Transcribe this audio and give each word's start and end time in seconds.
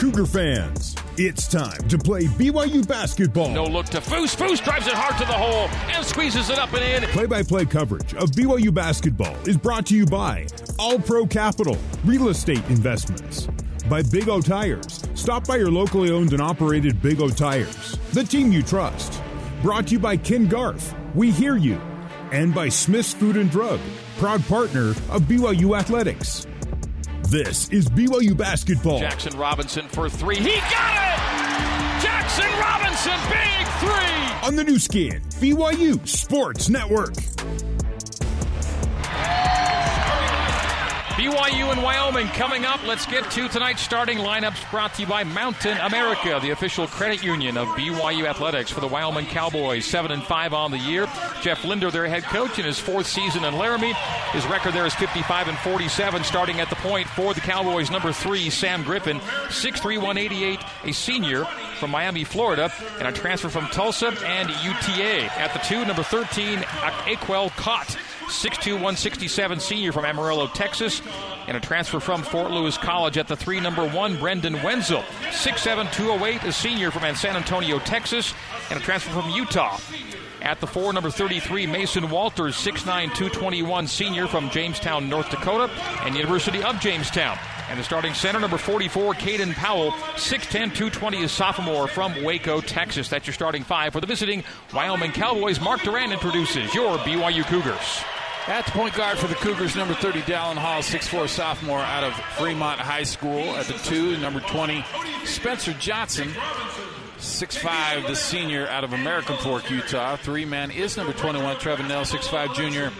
Cougar 0.00 0.24
fans, 0.24 0.96
it's 1.18 1.46
time 1.46 1.76
to 1.88 1.98
play 1.98 2.24
BYU 2.24 2.88
basketball. 2.88 3.50
No 3.50 3.64
look 3.64 3.84
to 3.86 3.98
Foose. 4.00 4.34
Foose 4.34 4.64
drives 4.64 4.86
it 4.86 4.94
hard 4.94 5.18
to 5.18 5.26
the 5.26 5.32
hole 5.32 5.68
and 5.94 6.04
squeezes 6.04 6.48
it 6.48 6.58
up 6.58 6.72
and 6.72 7.04
in. 7.04 7.10
Play 7.10 7.26
by 7.26 7.42
play 7.42 7.66
coverage 7.66 8.14
of 8.14 8.30
BYU 8.30 8.72
basketball 8.72 9.36
is 9.46 9.58
brought 9.58 9.84
to 9.86 9.94
you 9.94 10.06
by 10.06 10.46
All 10.78 10.98
Pro 10.98 11.26
Capital, 11.26 11.76
Real 12.04 12.30
Estate 12.30 12.64
Investments, 12.70 13.46
by 13.90 14.02
Big 14.02 14.28
O 14.28 14.40
Tires. 14.40 15.02
Stop 15.14 15.46
by 15.46 15.56
your 15.56 15.70
locally 15.70 16.10
owned 16.10 16.32
and 16.32 16.40
operated 16.40 17.02
Big 17.02 17.20
O 17.20 17.28
Tires, 17.28 17.98
the 18.12 18.24
team 18.24 18.50
you 18.50 18.62
trust. 18.62 19.22
Brought 19.60 19.88
to 19.88 19.92
you 19.92 19.98
by 19.98 20.16
Ken 20.16 20.46
Garff. 20.46 20.94
We 21.14 21.30
hear 21.32 21.56
you. 21.56 21.80
And 22.30 22.54
by 22.54 22.68
Smith's 22.68 23.12
Food 23.12 23.36
and 23.36 23.50
Drug, 23.50 23.80
proud 24.18 24.44
partner 24.46 24.90
of 24.90 25.22
BYU 25.22 25.76
Athletics. 25.76 26.46
This 27.28 27.68
is 27.70 27.88
BYU 27.88 28.36
basketball. 28.36 29.00
Jackson 29.00 29.36
Robinson 29.36 29.88
for 29.88 30.08
three. 30.08 30.36
He 30.36 30.56
got 30.60 30.94
it! 30.94 32.02
Jackson 32.02 32.48
Robinson, 32.60 33.18
big 33.28 33.66
three! 33.80 34.48
On 34.48 34.54
the 34.54 34.62
Nu 34.64 34.78
Skin, 34.78 35.20
BYU 35.40 36.06
Sports 36.06 36.68
Network. 36.68 37.14
BYU 41.20 41.70
and 41.70 41.82
Wyoming 41.82 42.28
coming 42.28 42.64
up. 42.64 42.82
Let's 42.86 43.04
get 43.04 43.30
to 43.32 43.46
tonight's 43.46 43.82
starting 43.82 44.16
lineups 44.16 44.70
brought 44.70 44.94
to 44.94 45.02
you 45.02 45.06
by 45.06 45.22
Mountain 45.22 45.76
America, 45.76 46.38
the 46.40 46.48
official 46.48 46.86
credit 46.86 47.22
union 47.22 47.58
of 47.58 47.68
BYU 47.68 48.24
Athletics 48.24 48.70
for 48.70 48.80
the 48.80 48.86
Wyoming 48.86 49.26
Cowboys. 49.26 49.84
7 49.84 50.12
and 50.12 50.22
5 50.22 50.54
on 50.54 50.70
the 50.70 50.78
year. 50.78 51.06
Jeff 51.42 51.62
Linder, 51.62 51.90
their 51.90 52.08
head 52.08 52.22
coach, 52.22 52.58
in 52.58 52.64
his 52.64 52.78
fourth 52.78 53.06
season 53.06 53.44
in 53.44 53.58
Laramie. 53.58 53.92
His 54.32 54.46
record 54.46 54.72
there 54.72 54.86
is 54.86 54.94
55 54.94 55.48
and 55.48 55.58
47, 55.58 56.24
starting 56.24 56.58
at 56.58 56.70
the 56.70 56.76
point 56.76 57.06
for 57.08 57.34
the 57.34 57.42
Cowboys. 57.42 57.90
Number 57.90 58.12
three, 58.12 58.48
Sam 58.48 58.82
Griffin, 58.82 59.18
6'3, 59.18 59.98
188, 59.98 60.58
a 60.84 60.92
senior 60.92 61.44
from 61.44 61.90
Miami, 61.90 62.24
Florida, 62.24 62.72
and 62.98 63.06
a 63.06 63.12
transfer 63.12 63.50
from 63.50 63.66
Tulsa 63.66 64.14
and 64.24 64.48
UTA. 64.48 65.30
At 65.38 65.52
the 65.52 65.58
two, 65.58 65.84
number 65.84 66.02
13, 66.02 66.60
Akuel 66.60 67.54
Kot. 67.56 67.94
6'2", 68.30 68.72
167 68.72 69.60
senior 69.60 69.92
from 69.92 70.04
Amarillo, 70.04 70.46
Texas, 70.48 71.02
and 71.46 71.56
a 71.56 71.60
transfer 71.60 72.00
from 72.00 72.22
Fort 72.22 72.50
Lewis 72.50 72.78
College 72.78 73.18
at 73.18 73.28
the 73.28 73.36
three, 73.36 73.60
number 73.60 73.86
one, 73.86 74.18
Brendan 74.18 74.62
Wenzel. 74.62 75.02
6'7", 75.30 75.92
208, 75.92 76.44
a 76.44 76.52
senior 76.52 76.90
from 76.90 77.14
San 77.14 77.36
Antonio, 77.36 77.78
Texas, 77.80 78.32
and 78.70 78.78
a 78.78 78.82
transfer 78.82 79.10
from 79.10 79.30
Utah. 79.30 79.78
At 80.42 80.60
the 80.60 80.66
four, 80.66 80.92
number 80.92 81.10
33, 81.10 81.66
Mason 81.66 82.08
Walters, 82.08 82.56
6'9", 82.56 82.84
221 83.14 83.86
senior 83.86 84.26
from 84.26 84.48
Jamestown, 84.50 85.08
North 85.08 85.28
Dakota, 85.28 85.70
and 86.02 86.14
University 86.14 86.62
of 86.62 86.80
Jamestown. 86.80 87.38
And 87.68 87.78
the 87.78 87.84
starting 87.84 88.14
center, 88.14 88.40
number 88.40 88.58
44, 88.58 89.14
Caden 89.14 89.54
Powell, 89.54 89.92
6'10, 89.92 90.74
220, 90.74 91.24
a 91.24 91.28
sophomore 91.28 91.86
from 91.86 92.24
Waco, 92.24 92.60
Texas. 92.60 93.08
That's 93.08 93.26
your 93.26 93.34
starting 93.34 93.64
five 93.64 93.92
for 93.92 94.00
the 94.00 94.06
visiting 94.06 94.42
Wyoming 94.72 95.12
Cowboys. 95.12 95.60
Mark 95.60 95.82
Durrant 95.82 96.12
introduces 96.12 96.74
your 96.74 96.96
BYU 96.98 97.44
Cougars. 97.44 98.02
At 98.46 98.64
the 98.66 98.72
point 98.72 98.94
guard 98.94 99.18
for 99.18 99.26
the 99.26 99.34
Cougars, 99.36 99.76
number 99.76 99.94
30, 99.94 100.22
Dallin 100.22 100.56
Hall, 100.56 100.80
6'4 100.80 101.28
sophomore 101.28 101.78
out 101.78 102.02
of 102.02 102.14
Fremont 102.36 102.80
High 102.80 103.04
School. 103.04 103.40
At 103.56 103.66
the 103.66 103.74
two, 103.74 104.16
number 104.16 104.40
20, 104.40 104.84
Spencer 105.24 105.72
Johnson, 105.74 106.28
6'5, 107.18 108.06
the 108.06 108.16
senior 108.16 108.66
out 108.68 108.82
of 108.82 108.92
American 108.92 109.36
Fork, 109.36 109.70
Utah. 109.70 110.16
Three 110.16 110.44
man 110.44 110.70
is 110.70 110.96
number 110.96 111.12
21, 111.12 111.56
Trevin 111.56 111.86
Knell, 111.86 112.02
6'5 112.02 112.54
junior 112.54 112.90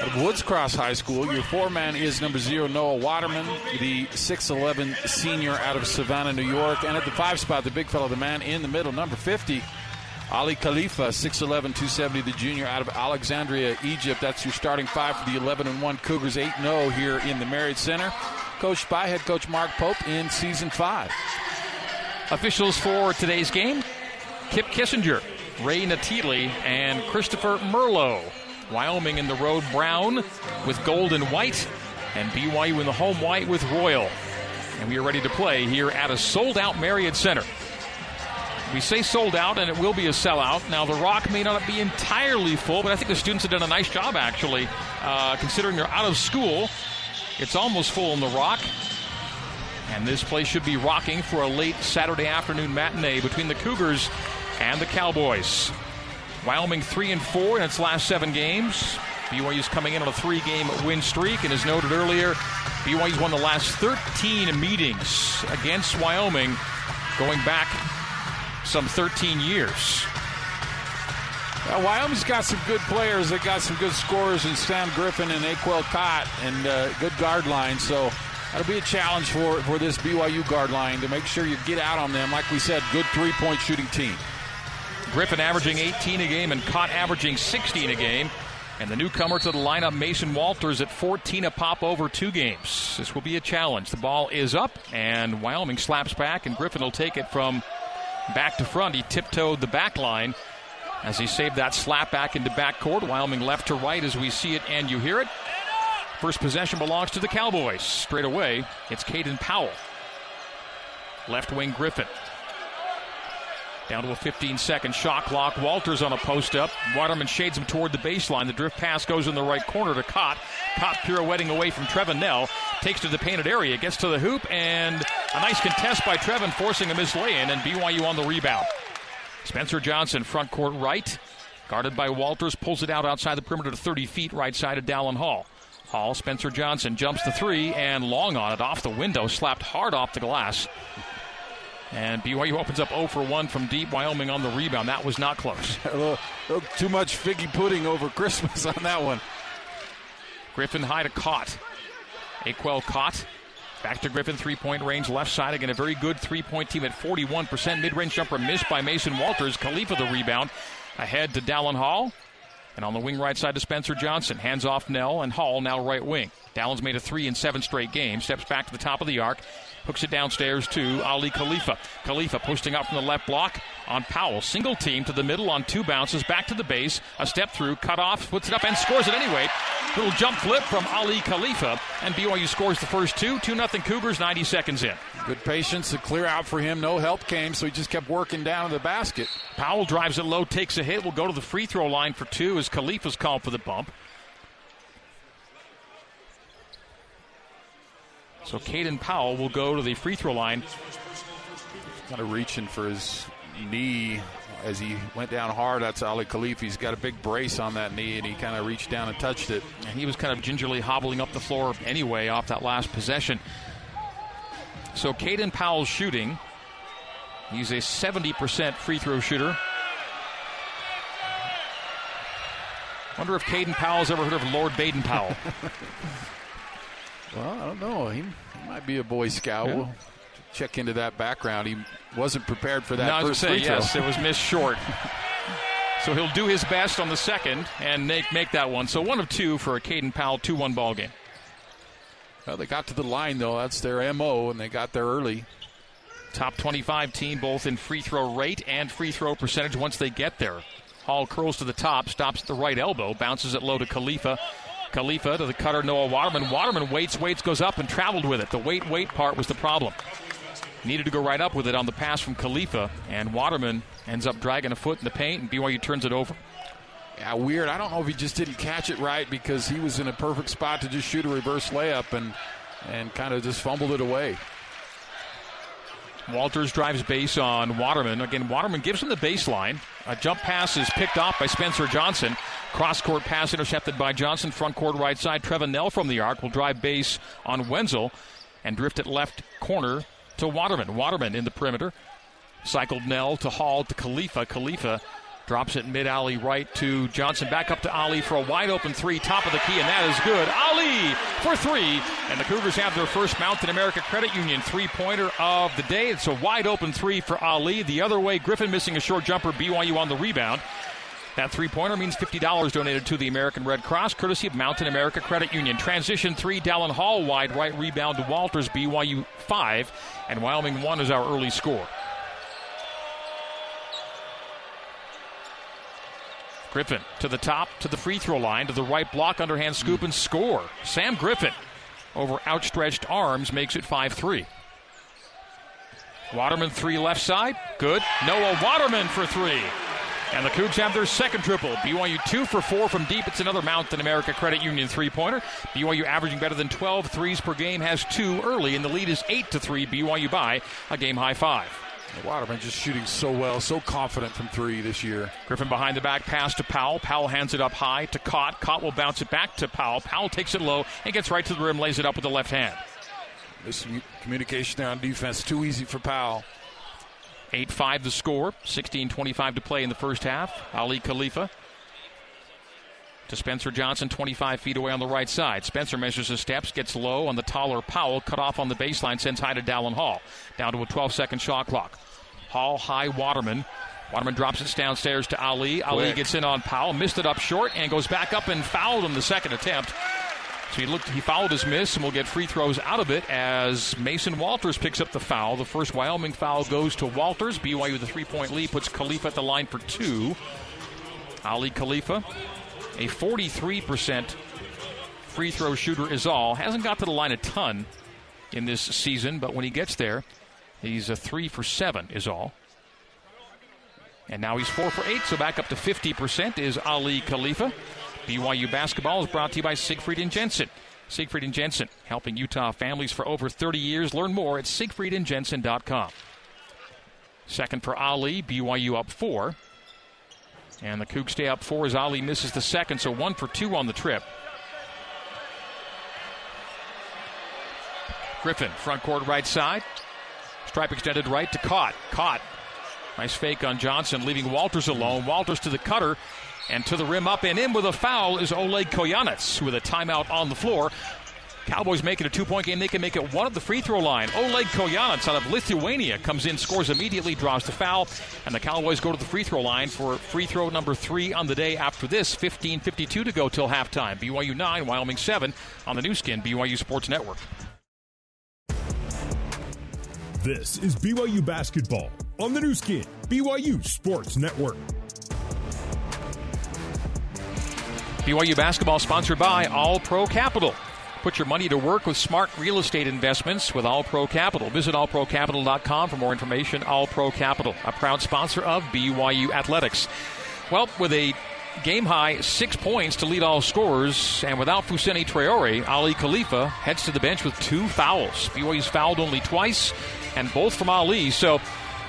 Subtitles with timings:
[0.00, 1.32] out of Woods Cross High School.
[1.32, 3.46] Your four man is number zero, Noah Waterman,
[3.80, 6.84] the 6'11 senior out of Savannah, New York.
[6.84, 9.62] And at the five spot, the big fellow, the man in the middle, number 50,
[10.32, 14.20] Aly Khalifa, 6'11, 270, the junior out of Alexandria, Egypt.
[14.20, 17.46] That's your starting five for the 11 and 1 Cougars 8 0 here in the
[17.46, 18.12] Marriott Center.
[18.58, 21.12] Coached by head coach Mark Pope in season five.
[22.32, 23.84] Officials for today's game
[24.50, 25.22] Kip Kissinger,
[25.64, 28.20] Ray Natili, and Christopher Merlo.
[28.72, 30.16] Wyoming in the road brown
[30.66, 31.68] with gold and white,
[32.16, 34.08] and BYU in the home white with royal.
[34.80, 37.44] And we are ready to play here at a sold out Marriott Center.
[38.74, 40.68] We say sold out, and it will be a sellout.
[40.70, 43.62] Now, the Rock may not be entirely full, but I think the students have done
[43.62, 44.68] a nice job, actually,
[45.02, 46.68] uh, considering they're out of school.
[47.38, 48.60] It's almost full in the Rock.
[49.92, 54.10] And this place should be rocking for a late Saturday afternoon matinee between the Cougars
[54.60, 55.70] and the Cowboys.
[56.44, 58.96] Wyoming 3 and 4 in its last seven games.
[59.28, 62.34] BYU's coming in on a three game win streak, and as noted earlier,
[62.84, 66.54] BYU's won the last 13 meetings against Wyoming
[67.18, 67.68] going back
[68.66, 70.04] some 13 years.
[71.68, 73.30] Wyoming's got some good players.
[73.30, 77.46] They got some good scorers in Sam Griffin and Akuel Kot and uh, good guard
[77.46, 77.78] line.
[77.78, 78.10] So
[78.52, 81.78] that'll be a challenge for, for this BYU guard line to make sure you get
[81.78, 82.30] out on them.
[82.30, 84.14] Like we said, good three point shooting team.
[85.12, 88.30] Griffin averaging 18 a game and Kot averaging 16 a game.
[88.78, 92.94] And the newcomer to the lineup, Mason Walters, at 14 a pop over two games.
[92.98, 93.90] This will be a challenge.
[93.90, 97.62] The ball is up, and Wyoming slaps back, and Griffin will take it from
[98.34, 98.94] back to front.
[98.94, 100.34] He tiptoed the back line
[101.02, 103.06] as he saved that slap back into backcourt.
[103.06, 105.28] Wyoming left to right as we see it and you hear it.
[106.20, 107.82] First possession belongs to the Cowboys.
[107.82, 109.70] Straight away, it's Caden Powell.
[111.28, 112.06] Left wing Griffin.
[113.88, 115.56] Down to a 15 second shot clock.
[115.58, 116.70] Walters on a post up.
[116.96, 118.46] Waterman shades him toward the baseline.
[118.46, 120.38] The drift pass goes in the right corner to Kot.
[120.76, 122.48] Kot pirouetting away from Trevin Knell.
[122.80, 123.76] Takes to the painted area.
[123.76, 124.44] Gets to the hoop.
[124.50, 125.04] And
[125.36, 127.50] a nice contest by Trevin, forcing a miss lay in.
[127.50, 128.66] And BYU on the rebound.
[129.44, 131.18] Spencer Johnson, front court right.
[131.68, 132.54] Guarded by Walters.
[132.54, 135.46] Pulls it out outside the perimeter to 30 feet, right side of Dallin Hall.
[135.88, 139.26] Hall, Spencer Johnson jumps the three and long on it off the window.
[139.26, 140.66] Slapped hard off the glass.
[141.92, 143.92] And BYU opens up 0 for 1 from deep.
[143.92, 144.88] Wyoming on the rebound.
[144.88, 145.78] That was not close.
[145.84, 146.18] a little,
[146.48, 149.20] a little too much figgy pudding over Christmas on that one.
[150.54, 151.58] Griffin high to Kot.
[152.40, 153.26] Akuel Kot.
[153.86, 155.54] Back to Griffin, three point range, left side.
[155.54, 157.80] Again, a very good three point team at 41%.
[157.80, 159.56] Mid range jumper missed by Mason Walters.
[159.56, 160.50] Khalifa the rebound.
[160.98, 162.12] Ahead to Dallin Hall.
[162.74, 164.38] And on the wing right side to Spencer Johnson.
[164.38, 166.32] Hands off Knell and Hall now right wing.
[166.52, 168.24] Dallin's made a three in seven straight games.
[168.24, 169.38] Steps back to the top of the arc.
[169.86, 171.78] Hooks it downstairs to Aly Khalifa.
[172.04, 174.40] Khalifa posting up from the left block on Powell.
[174.40, 176.22] Single team to the middle on two bounces.
[176.24, 177.00] Back to the base.
[177.18, 177.76] A step through.
[177.76, 178.28] Cut off.
[178.30, 179.48] Puts it up and scores it anyway.
[179.96, 181.80] Little jump flip from Aly Khalifa.
[182.02, 183.38] And BYU scores the first two.
[183.38, 184.94] 2 0 Cougars 90 seconds in.
[185.26, 185.90] Good patience.
[185.90, 186.80] to clear out for him.
[186.80, 189.28] No help came, so he just kept working down to the basket.
[189.56, 191.04] Powell drives it low, takes a hit.
[191.04, 193.90] Will go to the free throw line for two as Khalifa's called for the bump.
[198.46, 200.62] So Caden Powell will go to the free throw line.
[202.08, 203.26] Kind of reaching for his
[203.70, 204.20] knee
[204.64, 205.82] as he went down hard.
[205.82, 206.60] That's Aly Khalif.
[206.60, 209.18] He's got a big brace on that knee, and he kind of reached down and
[209.18, 209.64] touched it.
[209.88, 213.40] And he was kind of gingerly hobbling up the floor anyway off that last possession.
[214.94, 216.38] So Caden Powell's shooting.
[217.50, 219.56] He's a 70% free throw shooter.
[223.18, 225.34] Wonder if Caden Powell's ever heard of Lord Baden Powell.
[227.34, 228.08] Well, I don't know.
[228.08, 229.68] He, he might be a Boy Scout.
[229.68, 229.74] Yeah.
[229.76, 229.94] We'll
[230.52, 231.68] check into that background.
[231.68, 231.76] He
[232.16, 233.76] wasn't prepared for that no, first say, free throw.
[233.76, 234.76] Yes, it was missed short.
[236.04, 238.88] so he'll do his best on the second and make, make that one.
[238.88, 241.10] So one of two for a Caden Powell 2 1 ball game.
[242.46, 243.58] Well, they got to the line, though.
[243.58, 245.44] That's their MO, and they got there early.
[246.32, 250.38] Top 25 team, both in free throw rate and free throw percentage once they get
[250.38, 250.62] there.
[251.04, 254.38] Hall curls to the top, stops at the right elbow, bounces it low to Khalifa.
[254.96, 256.48] Khalifa to the cutter Noah Waterman.
[256.48, 258.48] Waterman waits, waits, goes up and traveled with it.
[258.48, 259.92] The wait, wait part was the problem.
[260.86, 264.26] Needed to go right up with it on the pass from Khalifa, and Waterman ends
[264.26, 266.34] up dragging a foot in the paint, and BYU turns it over.
[267.18, 267.68] Yeah, weird.
[267.68, 270.14] I don't know if he just didn't catch it right because he was in a
[270.14, 272.32] perfect spot to just shoot a reverse layup and
[272.88, 274.38] and kind of just fumbled it away.
[276.32, 278.22] Walters drives base on Waterman.
[278.22, 279.78] Again, Waterman gives him the baseline.
[280.06, 282.34] A jump pass is picked off by Spencer Johnson.
[282.76, 284.50] Cross court pass intercepted by Johnson.
[284.50, 285.42] Front court right side.
[285.42, 288.12] Trevin Knell from the arc will drive base on Wenzel
[288.64, 290.04] and drift it left corner
[290.36, 290.94] to Waterman.
[290.94, 291.94] Waterman in the perimeter.
[292.64, 294.44] Cycled Knell to Hall to Khalifa.
[294.44, 295.00] Khalifa
[295.46, 297.48] Drops it mid alley right to Johnson.
[297.48, 300.10] Back up to Aly for a wide open three, top of the key, and that
[300.10, 300.48] is good.
[300.48, 302.02] Aly for three.
[302.30, 306.10] And the Cougars have their first Mountain America Credit Union three pointer of the day.
[306.10, 307.84] It's a wide open three for Aly.
[307.84, 310.60] The other way, Griffin missing a short jumper, BYU on the rebound.
[311.36, 315.20] That three pointer means $50 donated to the American Red Cross, courtesy of Mountain America
[315.20, 315.76] Credit Union.
[315.76, 319.92] Transition three, Dallin Hall wide right rebound to Walters, BYU five,
[320.30, 321.86] and Wyoming one is our early score.
[326.72, 330.02] Griffin to the top, to the free throw line, to the right block, underhand scoop,
[330.02, 330.62] and score.
[330.84, 331.52] Sam Griffin
[332.14, 334.46] over outstretched arms makes it 5 3.
[336.34, 337.56] Waterman three left side.
[337.78, 338.02] Good.
[338.26, 339.62] Noah Waterman for three.
[340.32, 341.74] And the Cougs have their second triple.
[341.76, 343.26] BYU two for four from deep.
[343.26, 345.40] It's another Mountain America Credit Union three pointer.
[345.72, 349.22] BYU averaging better than 12 threes per game has two early, and the lead is
[349.28, 349.86] 8 to 3.
[349.86, 351.68] BYU by a game high five.
[352.24, 355.30] Waterman just shooting so well, so confident from three this year.
[355.46, 356.98] Griffin behind the back pass to Powell.
[356.98, 358.60] Powell hands it up high to Kot.
[358.60, 360.00] Kot will bounce it back to Powell.
[360.00, 362.30] Powell takes it low and gets right to the rim, lays it up with the
[362.30, 362.74] left hand.
[363.64, 363.86] This
[364.22, 366.44] communication there on defense, too easy for Powell.
[367.52, 370.52] 8 5 the score, 16 25 to play in the first half.
[370.74, 371.50] Aly Khalifa
[373.28, 375.64] to Spencer Johnson, 25 feet away on the right side.
[375.64, 379.20] Spencer measures his steps, gets low on the taller Powell, cut off on the baseline,
[379.20, 380.20] sends high to Dallin Hall.
[380.56, 381.98] Down to a 12 second shot clock.
[382.48, 383.64] Hall high Waterman.
[384.12, 385.80] Waterman drops it downstairs to Aly.
[385.80, 385.92] Quick.
[385.92, 389.04] Ali gets in on Powell, missed it up short, and goes back up and fouled
[389.04, 389.92] him the second attempt.
[390.72, 393.28] So he looked, he fouled his miss, and will get free throws out of it
[393.30, 395.56] as Mason Walters picks up the foul.
[395.56, 397.58] The first Wyoming foul goes to Walters.
[397.58, 400.34] BYU with a three-point lead puts Khalifa at the line for two.
[401.44, 402.24] Aly Khalifa,
[402.98, 404.34] a 43%
[405.28, 406.54] free throw shooter is all.
[406.54, 407.86] Hasn't got to the line a ton
[408.52, 410.24] in this season, but when he gets there,
[410.82, 412.52] He's a three for seven, is all.
[414.28, 417.72] And now he's four for eight, so back up to 50% is Aly Khalifa.
[418.26, 420.68] BYU basketball is brought to you by Siegfried and Jensen.
[421.08, 424.12] Siegfried and Jensen, helping Utah families for over 30 years.
[424.12, 426.10] Learn more at siegfriedandjensen.com.
[427.46, 429.54] Second for Aly, BYU up four.
[430.82, 433.76] And the Cougs stay up four as Aly misses the second, so one for two
[433.76, 434.22] on the trip.
[438.42, 439.82] Griffin, front court right side.
[440.66, 441.94] Stripe extended right to Kot.
[442.10, 442.40] Kot.
[443.16, 445.24] Nice fake on Johnson, leaving Walters alone.
[445.24, 446.16] Walters to the cutter.
[446.68, 449.80] And to the rim up and in with a foul is Oleg Kojenets with a
[449.80, 450.90] timeout on the floor.
[451.66, 452.78] Cowboys make it a two point game.
[452.78, 454.28] They can make it one at the free throw line.
[454.36, 458.06] Oleg Kojenets out of Lithuania comes in, scores immediately, draws the foul,
[458.46, 461.46] and the Cowboys go to the free throw line for free throw number three on
[461.48, 462.34] the day after this.
[462.36, 464.18] 15.52 to go till halftime.
[464.18, 465.52] BYU 9, Wyoming 7
[465.86, 467.38] on the Nu Skin, BYU Sports Network.
[470.44, 474.76] This is BYU Basketball on the Nu Skin, BYU Sports Network.
[478.26, 480.74] BYU basketball sponsored by All Pro Capital.
[481.22, 484.68] Put your money to work with smart real estate investments with All Pro Capital.
[484.68, 486.82] Visit allprocapital.com for more information.
[486.82, 490.08] All Pro Capital, a proud sponsor of BYU Athletics.
[490.72, 491.34] Well, with a
[491.84, 497.04] game high six points to lead all scorers, and without Fousseyni Traore, Aly Khalifa heads
[497.04, 498.48] to the bench with two fouls.
[498.48, 499.92] BYU's fouled only twice,
[500.34, 501.30] and both from Aly.
[501.30, 501.60] So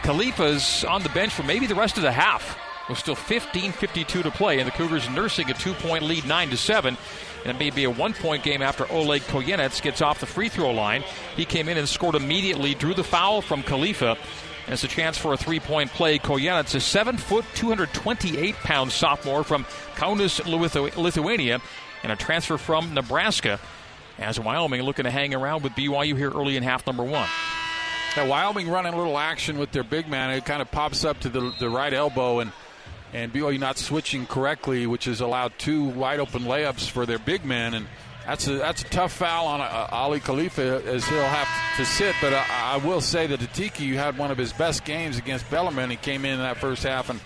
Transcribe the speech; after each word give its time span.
Khalifa's 0.02 0.84
on 0.84 1.04
the 1.04 1.10
bench 1.10 1.32
for 1.32 1.44
maybe 1.44 1.68
the 1.68 1.76
rest 1.76 1.98
of 1.98 2.02
the 2.02 2.12
half 2.12 2.58
with 2.90 2.98
still 2.98 3.16
15:52 3.16 4.24
to 4.24 4.32
play, 4.32 4.60
and 4.60 4.68
the 4.68 4.72
Cougars 4.72 5.10
nursing 5.10 5.50
a 5.50 5.54
two-point 5.54 6.04
lead, 6.04 6.26
nine 6.26 6.50
to 6.50 6.58
seven. 6.58 6.98
And 7.44 7.56
it 7.56 7.60
may 7.60 7.70
be 7.70 7.84
a 7.84 7.90
one-point 7.90 8.44
game 8.44 8.62
after 8.62 8.92
Oleg 8.92 9.22
Kojenets 9.24 9.82
gets 9.82 10.02
off 10.02 10.20
the 10.20 10.26
free 10.26 10.50
throw 10.50 10.72
line. 10.72 11.04
He 11.36 11.46
came 11.46 11.70
in 11.70 11.78
and 11.78 11.88
scored 11.88 12.16
immediately, 12.16 12.74
drew 12.74 12.94
the 12.94 13.04
foul 13.04 13.42
from 13.42 13.64
Khalifa. 13.64 14.18
It's 14.68 14.84
a 14.84 14.88
chance 14.88 15.18
for 15.18 15.34
a 15.34 15.38
three-point 15.38 15.92
play. 15.92 16.20
Kojenets, 16.20 16.76
a 16.76 16.82
seven-foot, 16.82 17.46
228-pound 17.56 18.92
sophomore 18.92 19.44
from 19.44 19.64
Kaunas, 19.96 20.46
Lithuania, 20.98 21.62
and 22.04 22.12
a 22.12 22.16
transfer 22.18 22.58
from 22.58 22.94
Nebraska. 22.94 23.60
As 24.20 24.40
Wyoming 24.40 24.82
looking 24.82 25.04
to 25.04 25.12
hang 25.12 25.34
around 25.34 25.64
with 25.64 25.74
BYU 25.74 26.18
here 26.18 26.32
early 26.32 26.58
in 26.58 26.64
half 26.64 26.86
number 26.88 27.04
one. 27.04 27.30
Yeah, 28.18 28.28
Wyoming 28.28 28.68
running 28.68 28.94
a 28.94 28.98
little 28.98 29.18
action 29.18 29.60
with 29.60 29.72
their 29.72 29.84
big 29.84 30.10
man. 30.10 30.32
It 30.32 30.44
kind 30.44 30.62
of 30.62 30.72
pops 30.72 31.06
up 31.06 31.20
to 31.20 31.30
the, 31.30 31.54
the 31.60 31.70
right 31.70 31.94
elbow 31.94 32.40
and– 32.40 32.52
and 33.14 33.34
BYU 33.34 33.60
not 33.60 33.78
switching 33.78 34.26
correctly, 34.26 34.86
which 34.88 35.06
has 35.06 35.22
allowed 35.22 35.54
two 35.58 35.84
wide 35.84 36.20
open 36.20 36.44
layups 36.44 36.90
for 36.90 37.06
their 37.06 37.20
big 37.20 37.46
men. 37.46 37.74
And 37.74 37.88
that's 38.26 38.48
a 38.48 38.54
that's 38.54 38.82
a 38.82 38.86
tough 38.86 39.14
foul 39.14 39.48
on 39.48 39.62
uh, 39.62 39.88
Aly 39.92 40.20
Khalifa 40.20 40.84
as 40.86 41.06
he'll 41.06 41.24
have 41.24 41.48
to 41.78 41.86
sit. 41.86 42.16
But 42.22 42.34
I, 42.34 42.46
I 42.50 42.78
will 42.78 43.02
say 43.02 43.28
that 43.28 43.40
Atiki 43.40 43.94
had 43.94 44.18
one 44.18 44.32
of 44.32 44.38
his 44.38 44.54
best 44.54 44.84
games 44.84 45.18
against 45.18 45.50
Bellarmine. 45.50 45.90
He 45.90 45.96
came 45.96 46.26
in 46.26 46.34
in 46.34 46.40
that 46.40 46.58
first 46.58 46.84
half 46.84 47.10
and 47.10 47.20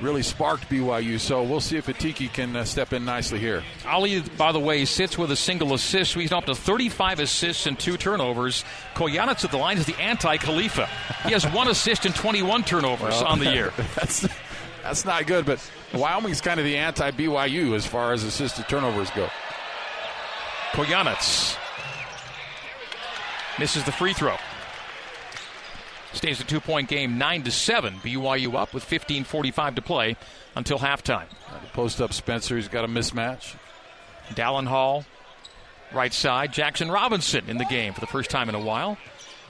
really 0.00 0.22
sparked 0.22 0.68
BYU. 0.68 1.20
So 1.20 1.42
we'll 1.42 1.60
see 1.60 1.76
if 1.76 1.86
Atiki 1.86 2.32
can 2.32 2.56
uh, 2.56 2.64
step 2.64 2.92
in 2.92 3.04
nicely 3.04 3.38
here. 3.38 3.62
Aly, 3.86 4.20
by 4.36 4.52
the 4.52 4.58
way, 4.58 4.84
sits 4.84 5.18
with 5.18 5.30
a 5.30 5.36
single 5.36 5.74
assist. 5.74 6.14
he's 6.14 6.32
up 6.32 6.46
to 6.46 6.54
35 6.54 7.20
assists 7.20 7.66
and 7.66 7.78
two 7.78 7.96
turnovers. 7.96 8.64
Kojenets 8.94 9.44
at 9.44 9.50
the 9.50 9.58
line 9.58 9.78
is 9.78 9.86
the 9.86 10.00
anti-Khalifa. 10.00 10.88
He 11.24 11.32
has 11.32 11.46
one 11.46 11.68
assist 11.68 12.06
and 12.06 12.14
21 12.14 12.64
turnovers 12.64 13.14
well, 13.14 13.26
on 13.26 13.38
the 13.38 13.52
year. 13.52 13.72
That's 14.82 15.04
not 15.04 15.26
good, 15.26 15.46
but 15.46 15.58
Wyoming's 15.94 16.40
kind 16.40 16.58
of 16.58 16.64
the 16.64 16.76
anti 16.76 17.10
BYU 17.10 17.74
as 17.74 17.86
far 17.86 18.12
as 18.12 18.24
assisted 18.24 18.68
turnovers 18.68 19.10
go. 19.10 19.28
Kojenets 20.72 21.56
misses 23.58 23.84
the 23.84 23.92
free 23.92 24.12
throw. 24.12 24.36
Stays 26.12 26.40
a 26.40 26.44
two 26.44 26.60
point 26.60 26.88
game, 26.88 27.18
9 27.18 27.44
to 27.44 27.50
7. 27.50 27.94
BYU 27.96 28.54
up 28.54 28.74
with 28.74 28.84
15.45 28.84 29.76
to 29.76 29.82
play 29.82 30.16
until 30.56 30.78
halftime. 30.78 31.26
Post 31.72 32.00
up 32.00 32.12
Spencer, 32.12 32.56
he's 32.56 32.68
got 32.68 32.84
a 32.84 32.88
mismatch. 32.88 33.54
Dallin 34.30 34.66
Hall, 34.66 35.04
right 35.92 36.12
side. 36.12 36.52
Jackson 36.52 36.90
Robinson 36.90 37.48
in 37.48 37.58
the 37.58 37.64
game 37.64 37.92
for 37.92 38.00
the 38.00 38.06
first 38.06 38.30
time 38.30 38.48
in 38.48 38.54
a 38.54 38.60
while. 38.60 38.96